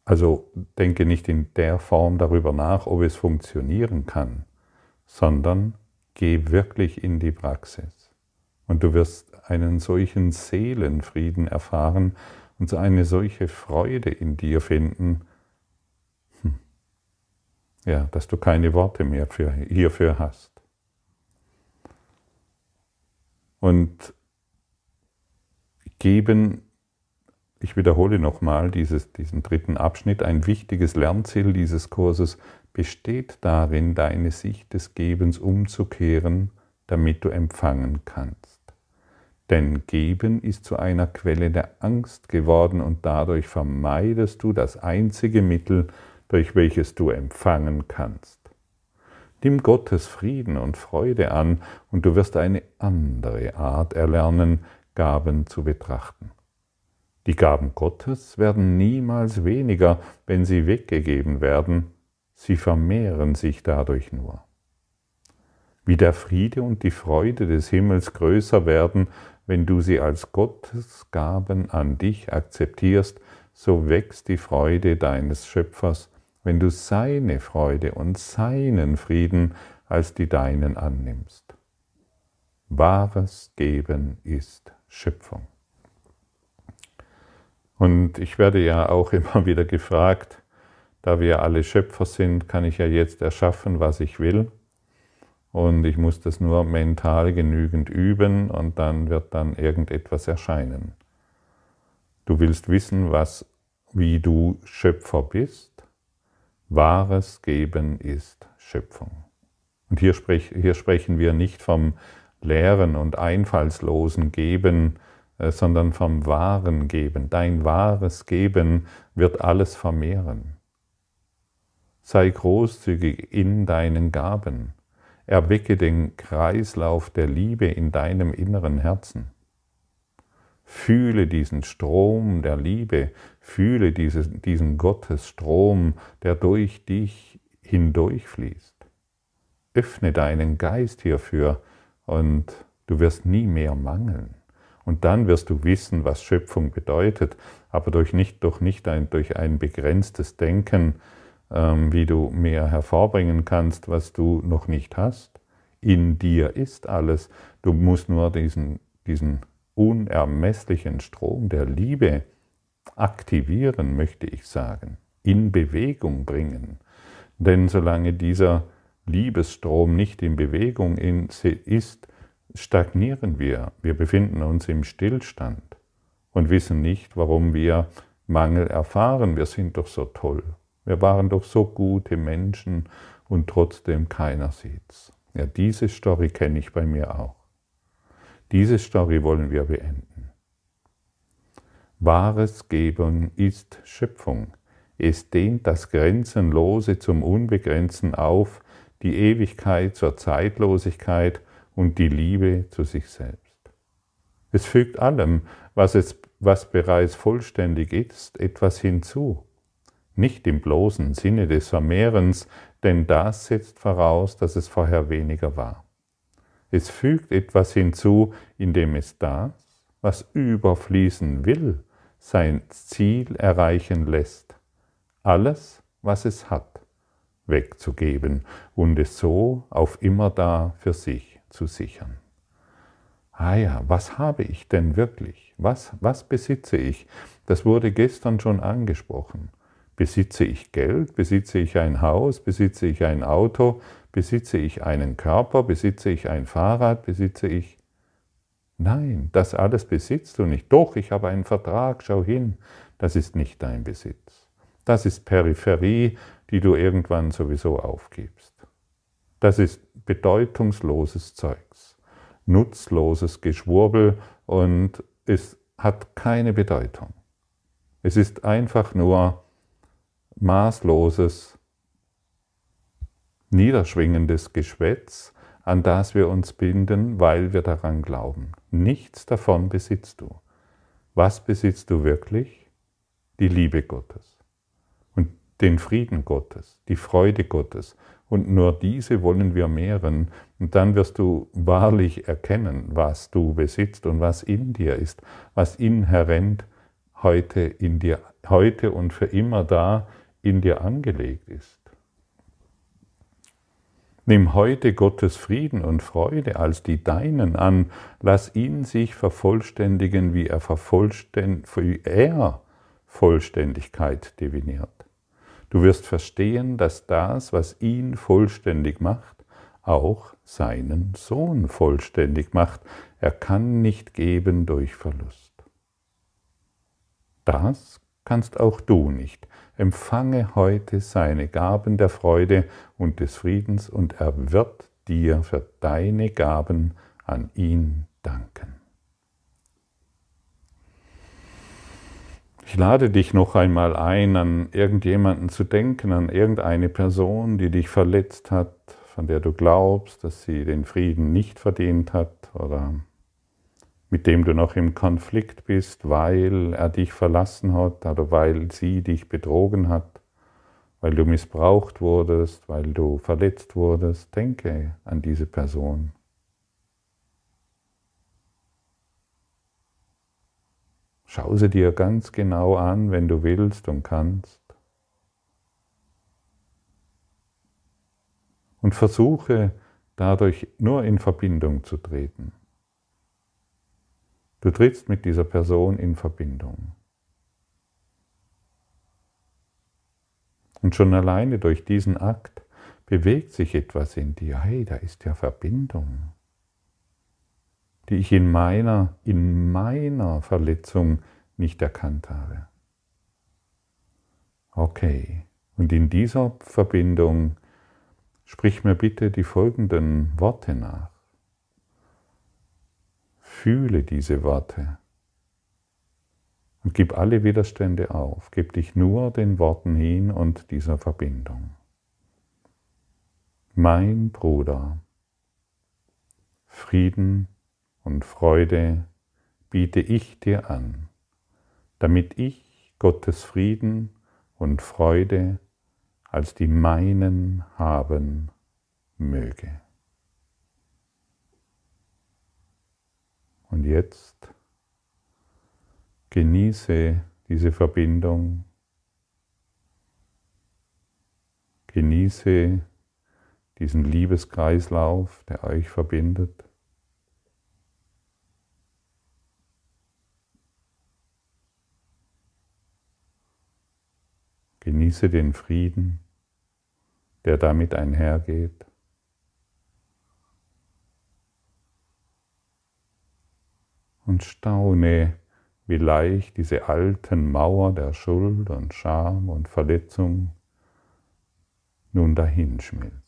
Also 0.04 0.50
denke 0.78 1.04
nicht 1.04 1.28
in 1.28 1.52
der 1.54 1.78
Form 1.78 2.18
darüber 2.18 2.52
nach, 2.52 2.86
ob 2.86 3.02
es 3.02 3.16
funktionieren 3.16 4.06
kann 4.06 4.44
sondern 5.06 5.74
geh 6.14 6.50
wirklich 6.50 7.02
in 7.02 7.18
die 7.18 7.32
Praxis. 7.32 8.10
Und 8.66 8.82
du 8.82 8.92
wirst 8.92 9.48
einen 9.48 9.78
solchen 9.78 10.32
Seelenfrieden 10.32 11.46
erfahren 11.46 12.16
und 12.58 12.74
eine 12.74 13.04
solche 13.04 13.48
Freude 13.48 14.10
in 14.10 14.36
dir 14.36 14.60
finden, 14.60 15.22
hm, 16.42 16.54
ja, 17.84 18.08
dass 18.10 18.26
du 18.26 18.36
keine 18.36 18.72
Worte 18.74 19.04
mehr 19.04 19.26
für, 19.26 19.52
hierfür 19.52 20.18
hast. 20.18 20.55
Und 23.60 24.14
geben, 25.98 26.62
ich 27.58 27.76
wiederhole 27.76 28.18
nochmal 28.18 28.70
diesen 28.70 29.42
dritten 29.42 29.76
Abschnitt, 29.76 30.22
ein 30.22 30.46
wichtiges 30.46 30.94
Lernziel 30.94 31.52
dieses 31.52 31.90
Kurses 31.90 32.38
besteht 32.72 33.38
darin, 33.40 33.94
deine 33.94 34.30
Sicht 34.30 34.74
des 34.74 34.94
Gebens 34.94 35.38
umzukehren, 35.38 36.50
damit 36.86 37.24
du 37.24 37.30
empfangen 37.30 38.04
kannst. 38.04 38.60
Denn 39.48 39.86
Geben 39.86 40.42
ist 40.42 40.64
zu 40.64 40.76
einer 40.76 41.06
Quelle 41.06 41.50
der 41.50 41.76
Angst 41.80 42.28
geworden 42.28 42.80
und 42.80 43.06
dadurch 43.06 43.46
vermeidest 43.46 44.42
du 44.42 44.52
das 44.52 44.76
einzige 44.76 45.40
Mittel, 45.40 45.86
durch 46.28 46.54
welches 46.54 46.94
du 46.94 47.10
empfangen 47.10 47.86
kannst. 47.88 48.35
Nimm 49.42 49.62
Gottes 49.62 50.06
Frieden 50.06 50.56
und 50.56 50.76
Freude 50.76 51.30
an 51.30 51.62
und 51.90 52.06
du 52.06 52.14
wirst 52.14 52.36
eine 52.36 52.62
andere 52.78 53.54
Art 53.56 53.92
erlernen, 53.92 54.60
Gaben 54.94 55.46
zu 55.46 55.62
betrachten. 55.62 56.30
Die 57.26 57.36
Gaben 57.36 57.72
Gottes 57.74 58.38
werden 58.38 58.76
niemals 58.76 59.44
weniger, 59.44 60.00
wenn 60.26 60.44
sie 60.44 60.66
weggegeben 60.66 61.40
werden, 61.40 61.92
sie 62.34 62.56
vermehren 62.56 63.34
sich 63.34 63.62
dadurch 63.62 64.12
nur. 64.12 64.42
Wie 65.84 65.96
der 65.96 66.12
Friede 66.12 66.62
und 66.62 66.82
die 66.82 66.90
Freude 66.90 67.46
des 67.46 67.68
Himmels 67.68 68.12
größer 68.12 68.64
werden, 68.64 69.08
wenn 69.46 69.66
du 69.66 69.80
sie 69.80 70.00
als 70.00 70.32
Gottes 70.32 71.06
Gaben 71.10 71.70
an 71.70 71.98
dich 71.98 72.32
akzeptierst, 72.32 73.20
so 73.52 73.88
wächst 73.88 74.28
die 74.28 74.36
Freude 74.36 74.96
deines 74.96 75.46
Schöpfers, 75.46 76.10
wenn 76.46 76.60
du 76.60 76.70
seine 76.70 77.40
Freude 77.40 77.90
und 77.92 78.16
seinen 78.18 78.96
Frieden 78.96 79.56
als 79.88 80.14
die 80.14 80.28
deinen 80.28 80.76
annimmst. 80.76 81.56
Wahres 82.68 83.52
Geben 83.56 84.18
ist 84.22 84.72
Schöpfung. 84.86 85.48
Und 87.78 88.20
ich 88.20 88.38
werde 88.38 88.64
ja 88.64 88.88
auch 88.88 89.12
immer 89.12 89.44
wieder 89.44 89.64
gefragt, 89.64 90.40
da 91.02 91.18
wir 91.18 91.42
alle 91.42 91.64
Schöpfer 91.64 92.06
sind, 92.06 92.48
kann 92.48 92.64
ich 92.64 92.78
ja 92.78 92.86
jetzt 92.86 93.22
erschaffen, 93.22 93.80
was 93.80 93.98
ich 93.98 94.20
will. 94.20 94.52
Und 95.50 95.84
ich 95.84 95.96
muss 95.96 96.20
das 96.20 96.38
nur 96.38 96.62
mental 96.62 97.32
genügend 97.32 97.90
üben 97.90 98.52
und 98.52 98.78
dann 98.78 99.10
wird 99.10 99.34
dann 99.34 99.56
irgendetwas 99.56 100.28
erscheinen. 100.28 100.92
Du 102.24 102.38
willst 102.38 102.68
wissen, 102.68 103.10
was, 103.10 103.44
wie 103.92 104.20
du 104.20 104.60
Schöpfer 104.64 105.24
bist. 105.24 105.75
Wahres 106.68 107.42
Geben 107.42 107.98
ist 108.00 108.48
Schöpfung. 108.58 109.24
Und 109.88 110.00
hier, 110.00 110.14
sprech, 110.14 110.50
hier 110.52 110.74
sprechen 110.74 111.18
wir 111.18 111.32
nicht 111.32 111.62
vom 111.62 111.94
leeren 112.40 112.96
und 112.96 113.18
einfallslosen 113.18 114.32
Geben, 114.32 114.98
äh, 115.38 115.52
sondern 115.52 115.92
vom 115.92 116.26
wahren 116.26 116.88
Geben. 116.88 117.30
Dein 117.30 117.64
wahres 117.64 118.26
Geben 118.26 118.86
wird 119.14 119.42
alles 119.42 119.76
vermehren. 119.76 120.56
Sei 122.02 122.30
großzügig 122.30 123.32
in 123.32 123.66
deinen 123.66 124.10
Gaben. 124.10 124.72
Erwecke 125.26 125.76
den 125.76 126.16
Kreislauf 126.16 127.10
der 127.10 127.26
Liebe 127.28 127.66
in 127.66 127.92
deinem 127.92 128.32
inneren 128.32 128.78
Herzen. 128.78 129.30
Fühle 130.64 131.28
diesen 131.28 131.62
Strom 131.62 132.42
der 132.42 132.56
Liebe, 132.56 133.12
fühle 133.46 133.92
diese, 133.92 134.26
diesen 134.28 134.76
Gottesstrom, 134.76 135.94
der 136.24 136.34
durch 136.34 136.84
dich 136.84 137.38
hindurchfließt. 137.62 138.74
Öffne 139.72 140.12
deinen 140.12 140.58
Geist 140.58 141.02
hierfür 141.02 141.62
und 142.06 142.52
du 142.88 142.98
wirst 142.98 143.24
nie 143.24 143.46
mehr 143.46 143.76
mangeln. 143.76 144.34
Und 144.84 145.04
dann 145.04 145.28
wirst 145.28 145.48
du 145.48 145.62
wissen, 145.62 146.04
was 146.04 146.22
Schöpfung 146.22 146.72
bedeutet, 146.72 147.36
aber 147.70 147.92
durch 147.92 148.12
nicht, 148.12 148.42
durch 148.42 148.60
nicht 148.60 148.88
ein, 148.88 149.08
durch 149.10 149.36
ein 149.36 149.58
begrenztes 149.58 150.36
Denken, 150.36 150.96
ähm, 151.50 151.92
wie 151.92 152.04
du 152.04 152.30
mehr 152.30 152.66
hervorbringen 152.66 153.44
kannst, 153.44 153.88
was 153.88 154.12
du 154.12 154.42
noch 154.44 154.66
nicht 154.66 154.96
hast. 154.96 155.40
In 155.80 156.18
dir 156.18 156.56
ist 156.56 156.88
alles. 156.88 157.30
Du 157.62 157.72
musst 157.72 158.08
nur 158.08 158.32
diesen, 158.32 158.80
diesen 159.06 159.40
unermesslichen 159.74 160.98
Strom 160.98 161.48
der 161.48 161.64
Liebe 161.64 162.24
aktivieren, 162.96 163.94
möchte 163.94 164.26
ich 164.26 164.46
sagen, 164.46 164.96
in 165.22 165.52
Bewegung 165.52 166.24
bringen. 166.24 166.78
Denn 167.38 167.68
solange 167.68 168.12
dieser 168.12 168.64
Liebesstrom 169.06 169.94
nicht 169.94 170.22
in 170.22 170.36
Bewegung 170.36 170.98
ist, 170.98 172.08
stagnieren 172.54 173.38
wir. 173.38 173.72
Wir 173.82 173.94
befinden 173.94 174.42
uns 174.42 174.68
im 174.68 174.82
Stillstand 174.82 175.76
und 176.32 176.50
wissen 176.50 176.80
nicht, 176.80 177.16
warum 177.16 177.54
wir 177.54 177.88
Mangel 178.26 178.66
erfahren. 178.66 179.36
Wir 179.36 179.46
sind 179.46 179.76
doch 179.76 179.86
so 179.86 180.06
toll. 180.06 180.42
Wir 180.84 181.00
waren 181.02 181.28
doch 181.28 181.44
so 181.44 181.64
gute 181.64 182.16
Menschen 182.16 182.88
und 183.28 183.48
trotzdem 183.48 184.08
keiner 184.08 184.50
sieht's. 184.52 185.12
Ja, 185.34 185.46
diese 185.46 185.88
Story 185.88 186.28
kenne 186.28 186.58
ich 186.58 186.72
bei 186.72 186.86
mir 186.86 187.18
auch. 187.18 187.36
Diese 188.52 188.78
Story 188.78 189.22
wollen 189.22 189.50
wir 189.50 189.64
beenden. 189.64 190.15
Wahres 191.98 192.68
Geben 192.68 193.30
ist 193.36 193.80
Schöpfung. 193.84 194.52
Es 194.98 195.30
dehnt 195.30 195.66
das 195.66 195.90
Grenzenlose 195.90 196.98
zum 196.98 197.22
Unbegrenzten 197.22 198.14
auf, 198.14 198.60
die 199.02 199.16
Ewigkeit 199.16 199.96
zur 199.96 200.14
Zeitlosigkeit 200.16 201.40
und 201.74 201.98
die 201.98 202.08
Liebe 202.08 202.66
zu 202.68 202.84
sich 202.84 203.08
selbst. 203.08 203.56
Es 204.52 204.66
fügt 204.66 204.98
allem, 204.98 205.42
was, 205.74 205.94
es, 205.94 206.20
was 206.38 206.70
bereits 206.70 207.14
vollständig 207.14 207.94
ist, 207.94 208.38
etwas 208.40 208.78
hinzu. 208.78 209.44
Nicht 210.14 210.46
im 210.46 210.60
bloßen 210.60 211.14
Sinne 211.14 211.46
des 211.46 211.70
Vermehrens, 211.70 212.46
denn 212.82 213.06
das 213.06 213.46
setzt 213.46 213.78
voraus, 213.78 214.36
dass 214.36 214.56
es 214.56 214.68
vorher 214.68 215.08
weniger 215.08 215.56
war. 215.56 215.84
Es 216.70 216.90
fügt 216.90 217.32
etwas 217.32 217.72
hinzu, 217.72 218.34
indem 218.58 218.96
es 218.96 219.16
das, 219.18 219.52
was 220.02 220.28
überfließen 220.34 221.46
will, 221.46 221.82
sein 222.26 222.62
Ziel 222.70 223.36
erreichen 223.36 224.04
lässt. 224.04 224.56
Alles, 225.22 225.80
was 226.02 226.24
es 226.24 226.50
hat, 226.50 226.80
wegzugeben 227.46 228.44
und 228.74 228.98
es 228.98 229.16
so 229.16 229.62
auf 229.70 230.02
immer 230.02 230.30
da 230.30 230.74
für 230.78 230.92
sich 230.92 231.38
zu 231.50 231.68
sichern. 231.68 232.16
Ah 233.30 233.54
ja, 233.54 233.82
was 233.86 234.18
habe 234.18 234.42
ich 234.42 234.66
denn 234.66 234.96
wirklich? 234.96 235.54
Was, 235.56 235.92
was 236.00 236.24
besitze 236.24 236.76
ich? 236.76 237.06
Das 237.46 237.64
wurde 237.64 237.92
gestern 237.92 238.40
schon 238.40 238.58
angesprochen. 238.58 239.50
Besitze 239.94 240.44
ich 240.44 240.72
Geld? 240.72 241.14
Besitze 241.14 241.60
ich 241.60 241.78
ein 241.78 242.00
Haus? 242.00 242.40
Besitze 242.40 242.86
ich 242.86 243.04
ein 243.04 243.22
Auto? 243.22 243.80
Besitze 244.10 244.58
ich 244.58 244.82
einen 244.82 245.16
Körper? 245.16 245.62
Besitze 245.62 246.10
ich 246.10 246.28
ein 246.28 246.46
Fahrrad? 246.46 247.06
Besitze 247.06 247.46
ich... 247.46 247.75
Nein, 248.78 249.30
das 249.32 249.54
alles 249.54 249.84
besitzt 249.86 250.38
du 250.38 250.44
nicht. 250.44 250.70
Doch, 250.72 250.96
ich 250.96 251.10
habe 251.10 251.28
einen 251.28 251.44
Vertrag, 251.44 252.02
schau 252.02 252.22
hin. 252.22 252.58
Das 252.98 253.16
ist 253.16 253.34
nicht 253.36 253.62
dein 253.62 253.84
Besitz. 253.84 254.48
Das 254.84 255.06
ist 255.06 255.24
Peripherie, 255.24 256.18
die 256.50 256.60
du 256.60 256.74
irgendwann 256.74 257.30
sowieso 257.30 257.78
aufgibst. 257.78 258.54
Das 259.40 259.58
ist 259.58 259.80
bedeutungsloses 260.04 261.34
Zeugs, 261.34 261.96
nutzloses 262.46 263.40
Geschwurbel 263.40 264.18
und 264.46 265.02
es 265.26 265.58
hat 265.76 266.14
keine 266.14 266.52
Bedeutung. 266.52 267.12
Es 268.02 268.16
ist 268.16 268.44
einfach 268.44 268.94
nur 268.94 269.44
maßloses, 270.36 271.58
niederschwingendes 273.50 274.52
Geschwätz, 274.52 275.34
an 275.66 275.82
das 275.82 276.14
wir 276.14 276.28
uns 276.28 276.52
binden, 276.52 277.18
weil 277.18 277.52
wir 277.52 277.60
daran 277.60 278.00
glauben. 278.00 278.52
Nichts 278.70 279.26
davon 279.26 279.68
besitzt 279.68 280.20
du. 280.20 280.30
Was 281.14 281.44
besitzt 281.44 281.90
du 281.90 282.04
wirklich? 282.04 282.70
Die 283.40 283.48
Liebe 283.48 283.82
Gottes 283.82 284.38
und 285.14 285.28
den 285.60 285.78
Frieden 285.78 286.24
Gottes, 286.24 286.80
die 286.88 286.96
Freude 286.96 287.44
Gottes. 287.44 287.96
Und 288.28 288.48
nur 288.48 288.78
diese 288.78 289.22
wollen 289.22 289.54
wir 289.54 289.68
mehren. 289.68 290.30
Und 290.58 290.74
dann 290.74 290.94
wirst 290.94 291.18
du 291.18 291.50
wahrlich 291.52 292.28
erkennen, 292.28 292.86
was 292.92 293.30
du 293.30 293.52
besitzt 293.52 294.06
und 294.06 294.20
was 294.20 294.42
in 294.42 294.72
dir 294.72 294.94
ist, 294.94 295.20
was 295.54 295.76
inhärent 295.76 296.64
heute 297.22 297.60
in 297.60 297.98
dir, 297.98 298.20
heute 298.48 298.92
und 298.92 299.12
für 299.12 299.26
immer 299.26 299.64
da 299.64 300.06
in 300.42 300.60
dir 300.60 300.80
angelegt 300.80 301.48
ist. 301.48 301.75
Nimm 304.28 304.54
heute 304.54 304.92
Gottes 304.92 305.36
Frieden 305.36 305.84
und 305.84 306.02
Freude 306.02 306.56
als 306.56 306.82
die 306.82 307.04
deinen 307.04 307.54
an, 307.54 307.92
lass 308.20 308.56
ihn 308.56 308.82
sich 308.82 309.14
vervollständigen, 309.14 310.34
wie 310.34 310.48
er, 310.48 310.58
vervollständ 310.58 311.68
wie 311.76 312.00
er 312.02 312.60
Vollständigkeit 313.06 314.40
definiert. 314.40 315.06
Du 315.70 315.82
wirst 315.82 316.08
verstehen, 316.08 316.76
dass 316.76 317.06
das, 317.06 317.52
was 317.52 317.80
ihn 317.80 318.16
vollständig 318.16 319.00
macht, 319.00 319.44
auch 319.82 320.34
seinen 320.42 321.14
Sohn 321.16 321.68
vollständig 321.68 322.52
macht. 322.52 322.80
Er 323.20 323.30
kann 323.30 323.80
nicht 323.80 324.12
geben 324.12 324.66
durch 324.66 324.96
Verlust. 324.96 325.52
Das 327.44 328.00
kannst 328.24 328.58
auch 328.58 328.80
du 328.80 329.12
nicht. 329.12 329.46
Empfange 329.76 330.54
heute 330.54 331.00
seine 331.00 331.48
Gaben 331.48 331.96
der 331.96 332.08
Freude 332.08 332.64
und 332.96 333.20
des 333.20 333.36
Friedens 333.36 333.90
und 333.90 334.20
er 334.20 334.52
wird 334.52 334.88
dir 335.08 335.42
für 335.42 335.68
deine 335.80 336.30
Gaben 336.30 336.94
an 337.24 337.50
ihn 337.54 338.06
danken. 338.22 338.74
Ich 342.66 342.76
lade 342.76 343.10
dich 343.10 343.32
noch 343.32 343.54
einmal 343.54 343.94
ein, 343.94 344.34
an 344.36 344.68
irgendjemanden 344.72 345.50
zu 345.50 345.62
denken, 345.62 346.10
an 346.10 346.28
irgendeine 346.28 346.88
Person, 346.88 347.58
die 347.58 347.70
dich 347.70 347.88
verletzt 347.88 348.50
hat, 348.50 348.74
von 349.14 349.28
der 349.28 349.40
du 349.40 349.52
glaubst, 349.52 350.24
dass 350.24 350.42
sie 350.42 350.64
den 350.64 350.84
Frieden 350.84 351.32
nicht 351.32 351.60
verdient 351.60 352.12
hat 352.12 352.50
oder 352.54 352.94
mit 354.10 354.26
dem 354.26 354.44
du 354.44 354.54
noch 354.54 354.76
im 354.76 354.94
Konflikt 354.94 355.64
bist, 355.64 356.08
weil 356.08 356.74
er 356.74 356.88
dich 356.88 357.12
verlassen 357.12 357.74
hat 357.74 358.06
oder 358.06 358.30
weil 358.30 358.70
sie 358.70 359.02
dich 359.02 359.28
betrogen 359.28 359.88
hat, 359.88 360.20
weil 361.00 361.14
du 361.14 361.24
missbraucht 361.24 362.00
wurdest, 362.00 362.68
weil 362.68 362.92
du 362.92 363.18
verletzt 363.18 363.74
wurdest, 363.74 364.34
denke 364.36 364.94
an 365.04 365.22
diese 365.22 365.46
Person. 365.46 366.12
Schau 371.24 371.56
sie 371.56 371.68
dir 371.68 371.92
ganz 371.92 372.30
genau 372.30 372.76
an, 372.76 373.10
wenn 373.10 373.26
du 373.26 373.42
willst 373.42 373.88
und 373.88 374.04
kannst. 374.04 374.62
Und 378.80 378.94
versuche 378.94 379.72
dadurch 380.14 380.68
nur 380.78 381.02
in 381.04 381.18
Verbindung 381.18 381.82
zu 381.82 381.96
treten. 381.96 382.52
Du 384.66 384.72
trittst 384.72 385.08
mit 385.08 385.24
dieser 385.24 385.44
Person 385.44 385.96
in 385.96 386.16
Verbindung. 386.16 386.90
Und 390.82 390.96
schon 390.96 391.14
alleine 391.14 391.60
durch 391.60 391.84
diesen 391.84 392.16
Akt 392.16 392.62
bewegt 393.06 393.52
sich 393.52 393.76
etwas 393.76 394.16
in 394.16 394.34
dir. 394.34 394.58
Hey, 394.58 394.84
da 394.84 394.96
ist 394.96 395.24
ja 395.24 395.36
Verbindung, 395.36 396.32
die 398.08 398.16
ich 398.16 398.32
in 398.32 398.50
meiner, 398.50 399.14
in 399.22 399.70
meiner 399.70 400.42
Verletzung 400.42 401.22
nicht 401.56 401.80
erkannt 401.80 402.28
habe. 402.28 402.66
Okay, 404.72 405.46
und 405.76 405.92
in 405.92 406.10
dieser 406.10 406.56
Verbindung 406.58 407.56
sprich 408.44 408.82
mir 408.82 408.96
bitte 408.96 409.30
die 409.30 409.44
folgenden 409.44 410.32
Worte 410.40 410.74
nach. 410.74 411.15
Fühle 413.66 414.04
diese 414.04 414.44
Worte 414.44 414.96
und 416.84 416.94
gib 416.94 417.18
alle 417.18 417.42
Widerstände 417.42 418.14
auf. 418.14 418.52
Gib 418.52 418.74
dich 418.74 418.94
nur 418.94 419.32
den 419.32 419.58
Worten 419.58 419.96
hin 419.96 420.30
und 420.30 420.70
dieser 420.70 420.98
Verbindung. 420.98 421.70
Mein 423.74 424.30
Bruder, 424.30 425.00
Frieden 426.68 427.48
und 428.04 428.24
Freude 428.24 429.04
biete 429.68 429.98
ich 429.98 430.38
dir 430.38 430.70
an, 430.70 431.08
damit 431.98 432.38
ich 432.38 432.94
Gottes 433.00 433.42
Frieden 433.42 434.10
und 434.58 434.80
Freude 434.80 435.58
als 436.22 436.54
die 436.54 436.68
meinen 436.68 437.64
haben 437.76 438.52
möge. 439.18 439.80
Und 443.70 443.84
jetzt 443.84 444.48
genieße 446.30 447.20
diese 447.48 447.72
Verbindung, 447.72 448.64
genieße 451.88 452.80
diesen 453.78 454.04
Liebeskreislauf, 454.04 455.44
der 455.44 455.64
euch 455.64 455.88
verbindet. 455.88 456.64
Genieße 464.80 465.28
den 465.28 465.52
Frieden, 465.52 466.20
der 467.44 467.56
damit 467.56 467.94
einhergeht. 467.94 468.86
Und 474.26 474.44
staune, 474.44 475.36
wie 475.86 475.98
leicht 475.98 476.56
diese 476.56 476.88
alten 476.88 477.50
Mauer 477.50 477.94
der 477.94 478.12
Schuld 478.12 478.68
und 478.70 478.92
Scham 478.92 479.48
und 479.48 479.68
Verletzung 479.68 480.50
nun 482.12 482.34
dahinschmilzt. 482.34 483.25